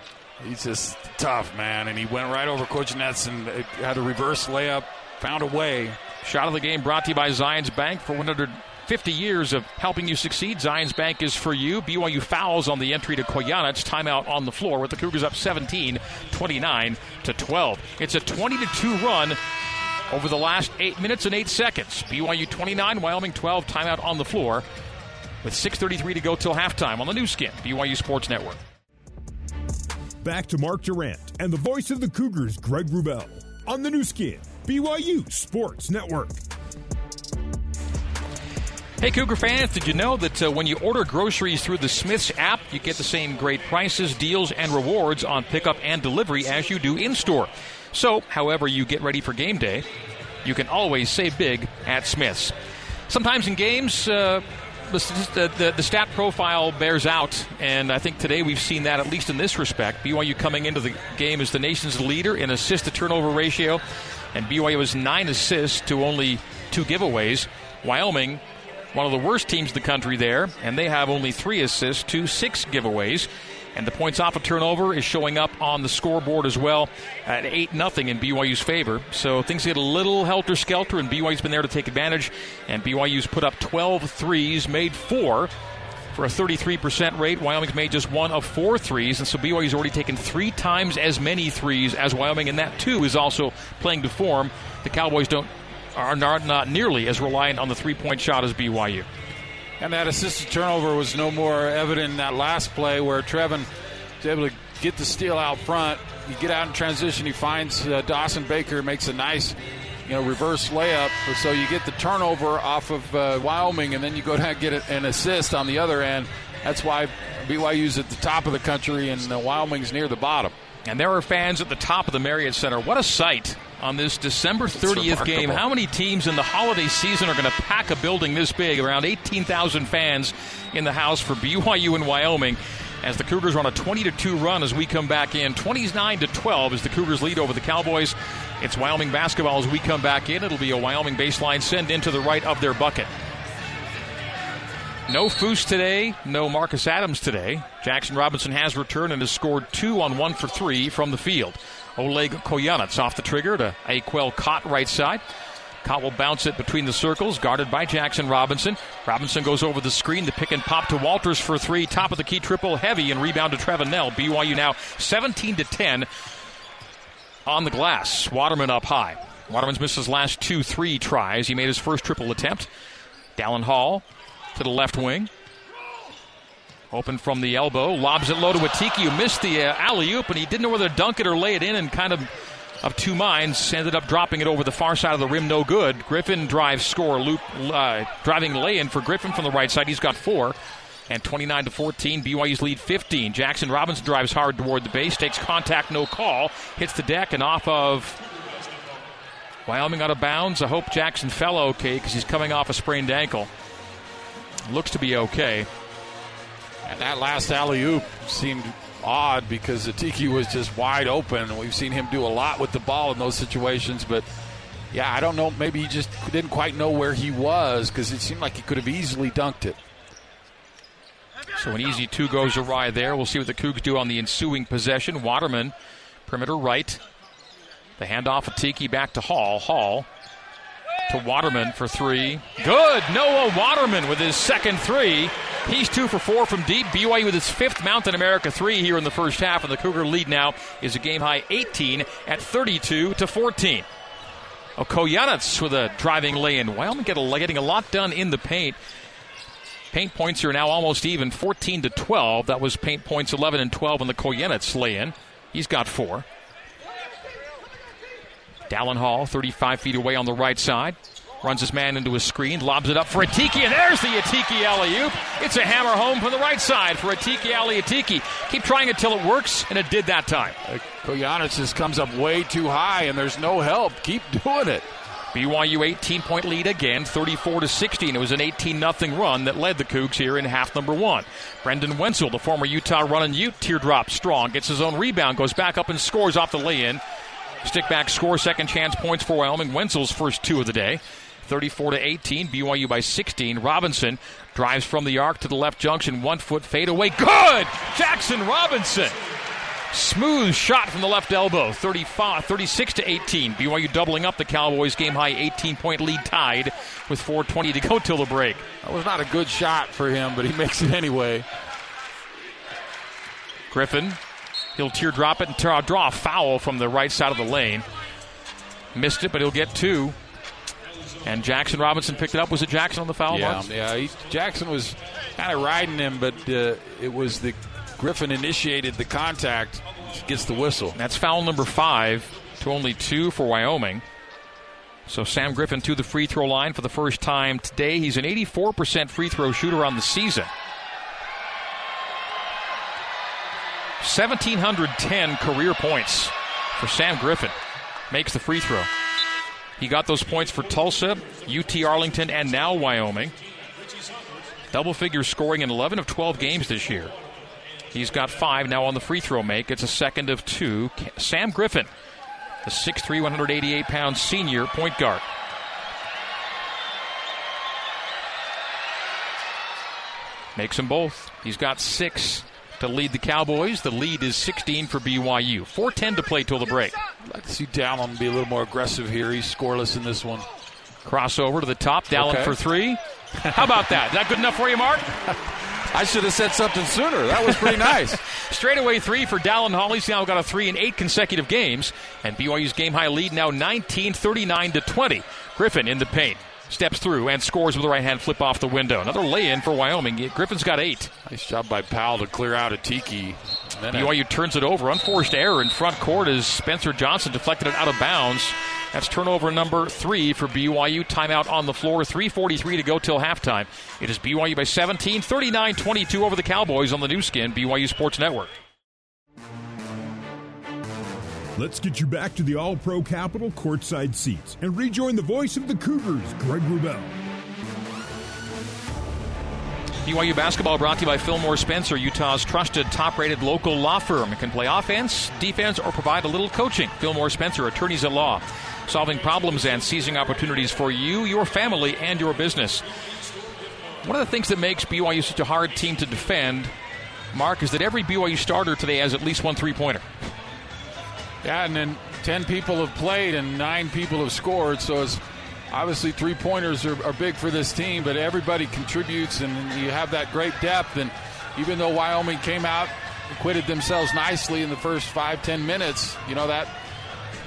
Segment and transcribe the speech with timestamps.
[0.46, 1.88] He's just tough, man.
[1.88, 4.84] And he went right over Kojenets and had a reverse layup,
[5.20, 5.90] found a way.
[6.26, 8.50] Shot of the game brought to you by Zions Bank for 100-
[8.92, 10.58] 50 years of helping you succeed.
[10.58, 11.82] Zions Bank is for you.
[11.82, 13.86] BYU fouls on the entry to Kojenets.
[13.86, 15.98] Timeout on the floor with the Cougars up 17,
[16.32, 17.80] 29 to 12.
[18.02, 19.38] It's a 20 to 2 run
[20.12, 22.04] over the last eight minutes and eight seconds.
[22.04, 23.66] BYU 29, Wyoming 12.
[23.66, 24.62] Timeout on the floor
[25.46, 28.58] with 6:33 to go till halftime on the Nu Skin, BYU Sports Network.
[30.26, 33.26] Back to Mark Durrant and the voice of the Cougars, Greg Wrubell,
[33.66, 36.28] on the Nu Skin, BYU Sports Network.
[39.02, 42.32] Hey, Cougar fans, did you know that uh, when you order groceries through the Smiths
[42.38, 46.70] app, you get the same great prices, deals, and rewards on pickup and delivery as
[46.70, 47.50] you do in store?
[47.94, 49.82] So, however you get ready for game day,
[50.46, 52.54] you can always save big at Smiths.
[53.08, 54.42] Sometimes in games, uh,
[54.92, 59.10] the, the, the, stat profile bears out, and I think today we've seen that at
[59.10, 60.04] least in this respect.
[60.04, 63.82] BYU coming into the game as the nation's leader in assist to turnover ratio,
[64.36, 66.38] and BYU has nine assists to only
[66.70, 67.48] two giveaways.
[67.84, 68.40] Wyoming
[68.94, 72.04] one of the worst teams in the country there, and they have only three assists
[72.04, 73.28] to six giveaways.
[73.74, 76.90] And the points off a turnover is showing up on the scoreboard as well
[77.26, 79.02] at 8 0 in BYU's favor.
[79.12, 82.32] So things get a little helter skelter, and BYU's been there to take advantage.
[82.68, 85.48] And BYU's put up 12 threes, made four
[86.16, 87.42] for a 33% rate.
[87.42, 91.20] Wyoming's made just one of four threes, and so BYU's already taken three times as
[91.20, 94.52] many threes as Wyoming, and that too is also playing to form.
[94.84, 95.48] The Cowboys don't
[95.96, 99.04] are not, not nearly as reliant on the three point shot as BYU.
[99.80, 103.66] And that assisted turnover was no more evident in that last play where Trevin
[104.18, 106.00] was able to get the steal out front.
[106.30, 109.56] You get out in transition, he finds uh, Dawson Baker, makes a nice
[110.08, 111.10] you know, reverse layup.
[111.42, 114.60] So you get the turnover off of uh, Wyoming, and then you go down and
[114.60, 116.28] get an assist on the other end.
[116.64, 117.08] That's why
[117.48, 120.52] BYU's at the top of the country and uh, Wyoming's near the bottom.
[120.86, 122.80] And there are fans at the top of the Marriott Center.
[122.80, 125.50] What a sight on this December 30th game.
[125.50, 128.80] How many teams in the holiday season are going to pack a building this big?
[128.80, 130.34] Around 18,000 fans
[130.74, 132.58] in the house for BYU and Wyoming
[133.04, 135.54] as the Cougars run a 20 to 2 run as we come back in.
[135.54, 138.16] 29 to 12 is the Cougars lead over the Cowboys.
[138.62, 140.44] It's Wyoming basketball as we come back in.
[140.44, 143.08] It'll be a Wyoming baseline send into the right of their bucket.
[145.12, 147.62] No Foose today, no Marcus Adams today.
[147.84, 151.54] Jackson Robinson has returned and has scored two on one for three from the field.
[151.98, 155.22] Oleg Kojenets off the trigger to Akuel Kot right side.
[155.84, 158.78] Kot will bounce it between the circles, guarded by Jackson Robinson.
[159.08, 161.86] Robinson goes over the screen to pick and pop to Walters for three.
[161.86, 164.12] Top of the key triple, heavy, and rebound to Trevin Knell.
[164.12, 166.06] BYU now 17 to 10
[167.48, 168.32] on the glass.
[168.32, 169.18] Waterman up high.
[169.50, 171.48] Waterman's missed his last two three tries.
[171.48, 172.68] He made his first triple attempt.
[173.38, 174.04] Dallin Hall
[174.56, 175.30] to the left wing.
[176.94, 180.28] Open from the elbow, lobs it low to Atiki, who missed the uh, alley oop,
[180.28, 182.30] and he didn't know whether to dunk it or lay it in, and kind of
[182.84, 185.64] of two minds ended up dropping it over the far side of the rim, no
[185.64, 186.04] good.
[186.08, 189.88] Griffin drives score, loop uh, driving lay in for Griffin from the right side.
[189.88, 190.56] He's got four.
[191.10, 193.34] And 29 to 14, BYU's lead 15.
[193.34, 197.44] Jackson Robinson drives hard toward the base, takes contact, no call, hits the deck, and
[197.44, 198.06] off of
[199.68, 200.62] Wyoming out of bounds.
[200.62, 203.48] I hope Jackson fell okay because he's coming off a sprained ankle.
[204.72, 205.66] Looks to be okay.
[206.92, 208.66] And that last alley oop seemed
[209.02, 211.58] odd because Atiki was just wide open.
[211.58, 214.26] We've seen him do a lot with the ball in those situations, but
[214.94, 215.52] yeah, I don't know.
[215.52, 218.76] Maybe he just didn't quite know where he was because it seemed like he could
[218.76, 219.78] have easily dunked it.
[221.60, 223.16] So an easy two goes awry there.
[223.16, 225.22] We'll see what the Cougs do on the ensuing possession.
[225.22, 225.72] Waterman,
[226.26, 227.00] perimeter right.
[228.00, 229.60] The handoff Atiki back to Hall.
[229.60, 230.06] Hall
[231.12, 232.40] to Waterman for three.
[232.64, 233.04] Good.
[233.14, 235.30] Noah Waterman with his second three.
[235.68, 236.86] He's two for four from deep.
[236.88, 240.06] BYU with his fifth Mountain America three here in the first half, and the Cougar
[240.06, 243.84] lead now is a game high 18 at 32 to 14.
[244.76, 246.76] Okoyanitz with a driving lay-in.
[246.76, 248.76] Wyoming getting a lot done in the paint.
[249.92, 252.48] Paint points are now almost even, 14 to 12.
[252.48, 255.14] That was paint points 11 and 12 in the Kojenets lay-in.
[255.52, 256.24] He's got four.
[258.72, 260.96] Dallin Hall, 35 feet away on the right side.
[261.44, 264.64] Runs his man into a screen, lobs it up for Atiki, and there's the Atiki
[264.64, 265.12] alley oop.
[265.42, 268.22] It's a hammer home from the right side for Atiki Ali Atiki.
[268.50, 270.54] Keep trying it till it works, and it did that time.
[270.68, 273.92] Uh, Kojenets just comes up way too high, and there's no help.
[274.04, 274.84] Keep doing it.
[275.34, 278.16] BYU 18 point lead again, 34 to 16.
[278.16, 281.24] It was an 18 0 run that led the Cougs here in half number one.
[281.64, 285.78] Brendan Wenzel, the former Utah running Ute, teardrop strong, gets his own rebound, goes back
[285.78, 287.00] up and scores off the lay in.
[287.66, 289.74] Stick back score, second chance points for Wyoming.
[289.74, 291.00] Wenzel's first two of the day.
[291.44, 293.60] 34 to 18, BYU by 16.
[293.60, 294.20] Robinson
[294.54, 297.10] drives from the arc to the left junction, one foot fade away.
[297.10, 297.68] Good!
[297.98, 299.10] Jackson Robinson
[299.94, 303.54] Smooth shot from the left elbow, 35, 36 to 18.
[303.56, 306.72] BYU doubling up the Cowboys game high 18 point lead tied
[307.10, 308.56] with 4:20 to go till the break.
[308.84, 311.44] That was not a good shot for him, but he makes it anyway.
[313.72, 314.14] Griffin,
[314.78, 317.84] he'll teardrop it and draw a foul from the right side of the lane.
[318.96, 320.14] Missed it, but he'll get two.
[321.26, 322.50] And Jackson Robinson picked it up.
[322.50, 323.40] Was it Jackson on the foul?
[323.40, 323.96] Yeah, yeah.
[323.96, 324.96] He, Jackson was
[325.38, 327.54] kind of riding him, but uh, it was the
[327.98, 329.82] Griffin initiated the contact,
[330.28, 330.94] gets the whistle.
[330.98, 332.26] That's foul number five
[332.62, 334.02] to only two for Wyoming.
[335.08, 338.00] So Sam Griffin to the free throw line for the first time today.
[338.00, 340.46] He's an 84% free throw shooter on the season.
[344.02, 346.28] 1,710 career points
[346.80, 347.52] for Sam Griffin.
[348.12, 348.82] Makes the free throw.
[349.80, 353.32] He got those points for Tulsa, UT Arlington, and now Wyoming.
[354.72, 357.12] Double figure scoring in 11 of 12 games this year.
[357.92, 359.70] He's got five now on the free throw make.
[359.70, 360.90] It's a second of two.
[361.18, 361.86] Sam Griffin,
[362.66, 365.22] the 6'3, 188 pound senior point guard.
[370.58, 371.30] Makes them both.
[371.44, 372.44] He's got six
[372.82, 373.82] to lead the Cowboys.
[373.82, 375.62] The lead is 16 for BYU.
[375.62, 376.94] 4:10 to play till the break.
[376.98, 379.32] I'd like to see Dallin be a little more aggressive here.
[379.32, 380.40] He's scoreless in this one.
[381.06, 382.08] Crossover to the top.
[382.08, 382.44] Dallin okay.
[382.44, 382.98] for three.
[383.34, 384.08] How about that?
[384.08, 385.00] Is that good enough for you, Mark?
[385.94, 387.28] I should have said something sooner.
[387.28, 388.18] That was pretty nice.
[388.52, 389.94] Straightaway three for Dallin Hall.
[389.94, 391.94] He's now got a three in eight consecutive games.
[392.24, 395.22] And BYU's game high lead now 19 39 to 20.
[395.56, 396.38] Griffin in the paint.
[396.72, 399.02] Steps through and scores with the right hand flip off the window.
[399.02, 400.16] Another lay in for Wyoming.
[400.34, 401.10] Griffin's got eight.
[401.30, 403.36] Nice job by Powell to clear out Atiki.
[403.82, 404.90] BYU turns it over.
[404.90, 408.50] Unforced error in front court as Spencer Johnson deflected it out of bounds.
[408.94, 411.06] That's turnover number three for BYU.
[411.06, 412.04] Timeout on the floor.
[412.04, 413.68] 3.43 to go till halftime.
[414.02, 417.90] It is BYU by 17, 39 22 over the Cowboys on the Nu Skin, BYU
[417.90, 418.50] Sports Network.
[421.58, 425.58] Let's get you back to the All Pro Capital courtside seats and rejoin the voice
[425.58, 427.02] of the Cougars, Greg Wrubell.
[430.06, 434.32] BYU basketball brought to you by Fillmore Spencer, Utah's trusted top rated local law firm.
[434.32, 436.90] It can play offense, defense, or provide a little coaching.
[437.00, 438.42] Fillmore Spencer, attorneys at law,
[438.88, 442.80] solving problems and seizing opportunities for you, your family, and your business.
[444.06, 446.68] One of the things that makes BYU such a hard team to defend,
[447.36, 450.02] Mark, is that every BYU starter today has at least one three pointer.
[451.44, 455.20] Yeah, and then 10 people have played and nine people have scored, so it's
[455.72, 459.52] obviously three pointers are, are, big for this team, but everybody contributes, and
[459.82, 460.98] you have that great depth.
[460.98, 461.10] And
[461.58, 462.90] even though Wyoming came out,
[463.32, 466.68] acquitted themselves nicely in the first five ten minutes, you know that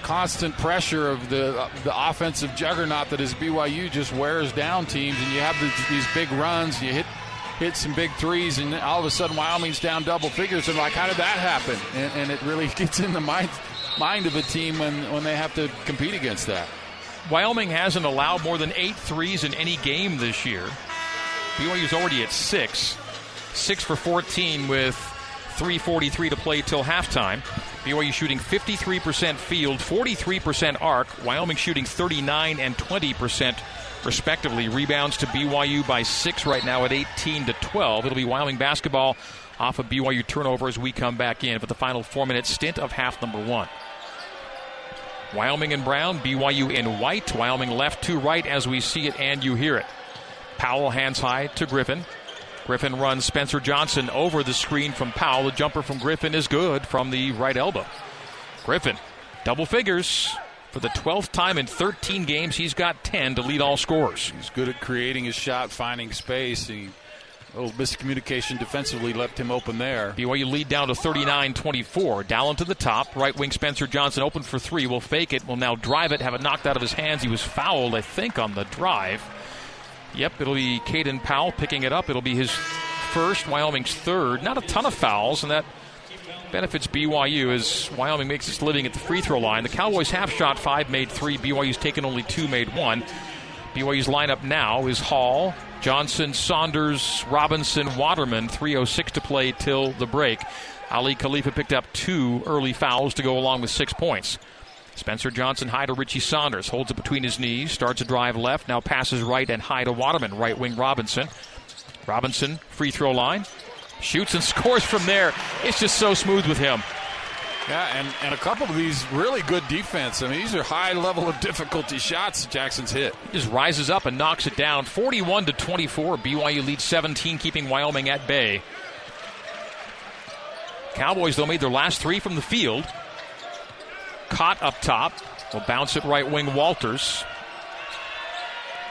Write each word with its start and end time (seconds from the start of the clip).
constant 0.02 0.54
pressure 0.58 1.08
of 1.08 1.30
the 1.30 1.68
the 1.84 2.08
offensive 2.08 2.54
juggernaut 2.56 3.08
that 3.10 3.20
is 3.20 3.32
BYU 3.34 3.90
just 3.90 4.12
wears 4.14 4.52
down 4.52 4.86
teams, 4.86 5.16
and 5.18 5.32
you 5.32 5.40
have 5.40 5.58
the, 5.60 5.94
these 5.94 6.06
big 6.14 6.30
runs, 6.32 6.82
you 6.82 6.92
hit 6.92 7.06
hit 7.58 7.76
some 7.76 7.94
big 7.94 8.10
threes, 8.14 8.58
and 8.58 8.74
all 8.74 8.98
of 8.98 9.04
a 9.04 9.10
sudden 9.10 9.36
Wyoming's 9.36 9.78
down 9.78 10.02
double 10.02 10.30
figures, 10.30 10.68
and 10.68 10.76
like 10.78 10.94
how 10.94 11.06
did 11.06 11.16
that 11.16 11.36
happen? 11.36 11.78
And, 11.94 12.12
and 12.14 12.30
it 12.30 12.42
really 12.42 12.66
gets 12.76 12.98
in 12.98 13.12
the 13.12 13.20
mind 13.20 13.50
mind 13.98 14.26
of 14.26 14.36
a 14.36 14.42
team 14.42 14.78
when 14.78 15.12
when 15.12 15.24
they 15.24 15.36
have 15.36 15.54
to 15.54 15.70
compete 15.84 16.14
against 16.14 16.46
that. 16.46 16.68
Wyoming 17.30 17.70
hasn't 17.70 18.04
allowed 18.04 18.44
more 18.44 18.58
than 18.58 18.72
eight 18.76 18.96
threes 18.96 19.44
in 19.44 19.54
any 19.54 19.76
game 19.78 20.18
this 20.18 20.44
year. 20.44 20.64
BYU's 21.56 21.92
already 21.92 22.22
at 22.22 22.30
six. 22.30 22.96
Six 23.54 23.82
for 23.82 23.96
14 23.96 24.68
with 24.68 24.96
3.43 25.56 26.30
to 26.30 26.36
play 26.36 26.60
till 26.60 26.82
halftime. 26.82 27.40
BYU 27.84 28.12
shooting 28.12 28.38
53% 28.38 29.36
field, 29.36 29.78
43% 29.78 30.76
arc. 30.80 31.06
Wyoming 31.24 31.56
shooting 31.56 31.84
39 31.84 32.58
and 32.58 32.76
20% 32.76 33.58
respectively. 34.04 34.68
Rebounds 34.68 35.16
to 35.18 35.26
BYU 35.26 35.86
by 35.86 36.02
six 36.02 36.46
right 36.46 36.64
now 36.64 36.84
at 36.84 36.92
18 36.92 37.46
to 37.46 37.52
12. 37.54 38.06
It'll 38.06 38.16
be 38.16 38.24
Wyoming 38.24 38.56
basketball 38.56 39.16
off 39.58 39.78
of 39.78 39.86
BYU 39.86 40.26
turnover 40.26 40.68
as 40.68 40.78
we 40.78 40.92
come 40.92 41.16
back 41.16 41.44
in 41.44 41.58
for 41.58 41.66
the 41.66 41.74
final 41.74 42.02
four 42.02 42.26
minute 42.26 42.46
stint 42.46 42.78
of 42.78 42.92
half 42.92 43.20
number 43.22 43.42
one. 43.44 43.68
Wyoming 45.34 45.72
in 45.72 45.82
brown, 45.82 46.18
BYU 46.20 46.72
in 46.72 47.00
white. 47.00 47.34
Wyoming 47.34 47.70
left 47.70 48.04
to 48.04 48.18
right 48.18 48.46
as 48.46 48.68
we 48.68 48.80
see 48.80 49.06
it 49.06 49.18
and 49.18 49.42
you 49.42 49.54
hear 49.54 49.76
it. 49.76 49.86
Powell 50.58 50.90
hands 50.90 51.18
high 51.18 51.48
to 51.48 51.66
Griffin. 51.66 52.04
Griffin 52.66 52.96
runs 52.96 53.24
Spencer 53.24 53.60
Johnson 53.60 54.08
over 54.10 54.42
the 54.42 54.54
screen 54.54 54.92
from 54.92 55.12
Powell. 55.12 55.44
The 55.44 55.50
jumper 55.50 55.82
from 55.82 55.98
Griffin 55.98 56.34
is 56.34 56.48
good 56.48 56.86
from 56.86 57.10
the 57.10 57.32
right 57.32 57.56
elbow. 57.56 57.84
Griffin, 58.64 58.96
double 59.44 59.66
figures. 59.66 60.34
For 60.74 60.80
the 60.80 60.88
12th 60.88 61.30
time 61.30 61.56
in 61.56 61.68
13 61.68 62.24
games, 62.24 62.56
he's 62.56 62.74
got 62.74 63.04
10 63.04 63.36
to 63.36 63.42
lead 63.42 63.60
all 63.60 63.76
scorers. 63.76 64.32
He's 64.36 64.50
good 64.50 64.68
at 64.68 64.80
creating 64.80 65.24
his 65.24 65.36
shot, 65.36 65.70
finding 65.70 66.10
space. 66.10 66.66
He 66.66 66.88
a 67.54 67.60
little 67.60 67.70
miscommunication 67.78 68.58
defensively 68.58 69.12
left 69.12 69.38
him 69.38 69.52
open 69.52 69.78
there. 69.78 70.14
BYU 70.18 70.50
lead 70.50 70.68
down 70.68 70.88
to 70.88 70.96
39 70.96 71.54
24. 71.54 72.24
Dallin 72.24 72.56
to 72.56 72.64
the 72.64 72.74
top. 72.74 73.14
Right 73.14 73.36
wing 73.36 73.52
Spencer 73.52 73.86
Johnson 73.86 74.24
open 74.24 74.42
for 74.42 74.58
three. 74.58 74.88
Will 74.88 75.00
fake 75.00 75.32
it. 75.32 75.46
Will 75.46 75.54
now 75.54 75.76
drive 75.76 76.10
it. 76.10 76.20
Have 76.20 76.34
it 76.34 76.42
knocked 76.42 76.66
out 76.66 76.74
of 76.74 76.82
his 76.82 76.92
hands. 76.92 77.22
He 77.22 77.28
was 77.28 77.40
fouled, 77.40 77.94
I 77.94 78.00
think, 78.00 78.40
on 78.40 78.56
the 78.56 78.64
drive. 78.64 79.22
Yep, 80.16 80.40
it'll 80.40 80.54
be 80.54 80.80
Caden 80.80 81.22
Powell 81.22 81.52
picking 81.52 81.84
it 81.84 81.92
up. 81.92 82.10
It'll 82.10 82.20
be 82.20 82.34
his 82.34 82.50
first, 82.50 83.46
Wyoming's 83.46 83.94
third. 83.94 84.42
Not 84.42 84.58
a 84.58 84.62
ton 84.62 84.86
of 84.86 84.94
fouls, 84.94 85.44
and 85.44 85.52
that 85.52 85.64
benefits 86.54 86.86
BYU 86.86 87.52
as 87.52 87.90
Wyoming 87.98 88.28
makes 88.28 88.48
its 88.48 88.62
living 88.62 88.86
at 88.86 88.92
the 88.92 89.00
free 89.00 89.20
throw 89.20 89.40
line. 89.40 89.64
The 89.64 89.68
Cowboys 89.68 90.08
half 90.08 90.30
shot 90.30 90.56
five, 90.56 90.88
made 90.88 91.10
three. 91.10 91.36
BYU's 91.36 91.76
taken 91.76 92.04
only 92.04 92.22
two, 92.22 92.46
made 92.46 92.72
one. 92.76 93.02
BYU's 93.74 94.06
lineup 94.06 94.44
now 94.44 94.86
is 94.86 95.00
Hall, 95.00 95.52
Johnson, 95.80 96.32
Saunders, 96.32 97.24
Robinson, 97.28 97.96
Waterman. 97.96 98.46
3.06 98.46 99.06
to 99.06 99.20
play 99.20 99.50
till 99.50 99.90
the 99.94 100.06
break. 100.06 100.38
Aly 100.92 101.16
Khalifa 101.16 101.50
picked 101.50 101.72
up 101.72 101.92
two 101.92 102.40
early 102.46 102.72
fouls 102.72 103.14
to 103.14 103.24
go 103.24 103.36
along 103.36 103.60
with 103.60 103.70
six 103.70 103.92
points. 103.92 104.38
Spencer 104.94 105.32
Johnson 105.32 105.66
high 105.66 105.86
to 105.86 105.92
Richie 105.92 106.20
Saunders. 106.20 106.68
Holds 106.68 106.92
it 106.92 106.94
between 106.94 107.24
his 107.24 107.40
knees. 107.40 107.72
Starts 107.72 108.00
a 108.00 108.04
drive 108.04 108.36
left. 108.36 108.68
Now 108.68 108.80
passes 108.80 109.22
right 109.22 109.50
and 109.50 109.60
high 109.60 109.82
to 109.82 109.92
Waterman. 109.92 110.38
Right 110.38 110.56
wing 110.56 110.76
Robinson. 110.76 111.26
Robinson, 112.06 112.58
free 112.68 112.92
throw 112.92 113.10
line. 113.10 113.44
Shoots 114.00 114.34
and 114.34 114.42
scores 114.44 114.84
from 114.84 115.04
there. 115.06 115.32
It's 115.62 115.80
just 115.80 115.98
so 115.98 116.14
smooth 116.14 116.46
with 116.46 116.58
him. 116.58 116.82
Yeah, 117.68 117.96
and, 117.96 118.14
and 118.22 118.34
a 118.34 118.36
couple 118.36 118.66
of 118.66 118.76
these 118.76 119.10
really 119.10 119.40
good 119.42 119.66
defense. 119.68 120.22
I 120.22 120.28
mean, 120.28 120.40
these 120.40 120.54
are 120.54 120.62
high 120.62 120.92
level 120.92 121.28
of 121.28 121.40
difficulty 121.40 121.98
shots 121.98 122.44
Jackson's 122.46 122.92
hit. 122.92 123.14
He 123.32 123.38
just 123.38 123.50
rises 123.50 123.88
up 123.88 124.04
and 124.04 124.18
knocks 124.18 124.46
it 124.46 124.56
down. 124.56 124.84
41 124.84 125.46
to 125.46 125.52
24. 125.52 126.18
BYU 126.18 126.64
leads 126.64 126.84
17, 126.84 127.38
keeping 127.38 127.68
Wyoming 127.70 128.10
at 128.10 128.26
bay. 128.26 128.62
Cowboys, 130.94 131.36
though, 131.36 131.46
made 131.46 131.60
their 131.60 131.70
last 131.70 132.00
three 132.00 132.20
from 132.20 132.34
the 132.36 132.42
field. 132.42 132.84
Caught 134.28 134.62
up 134.62 134.80
top. 134.80 135.12
Will 135.52 135.60
bounce 135.66 135.96
it 135.96 136.04
right 136.04 136.28
wing 136.28 136.54
Walters. 136.54 137.24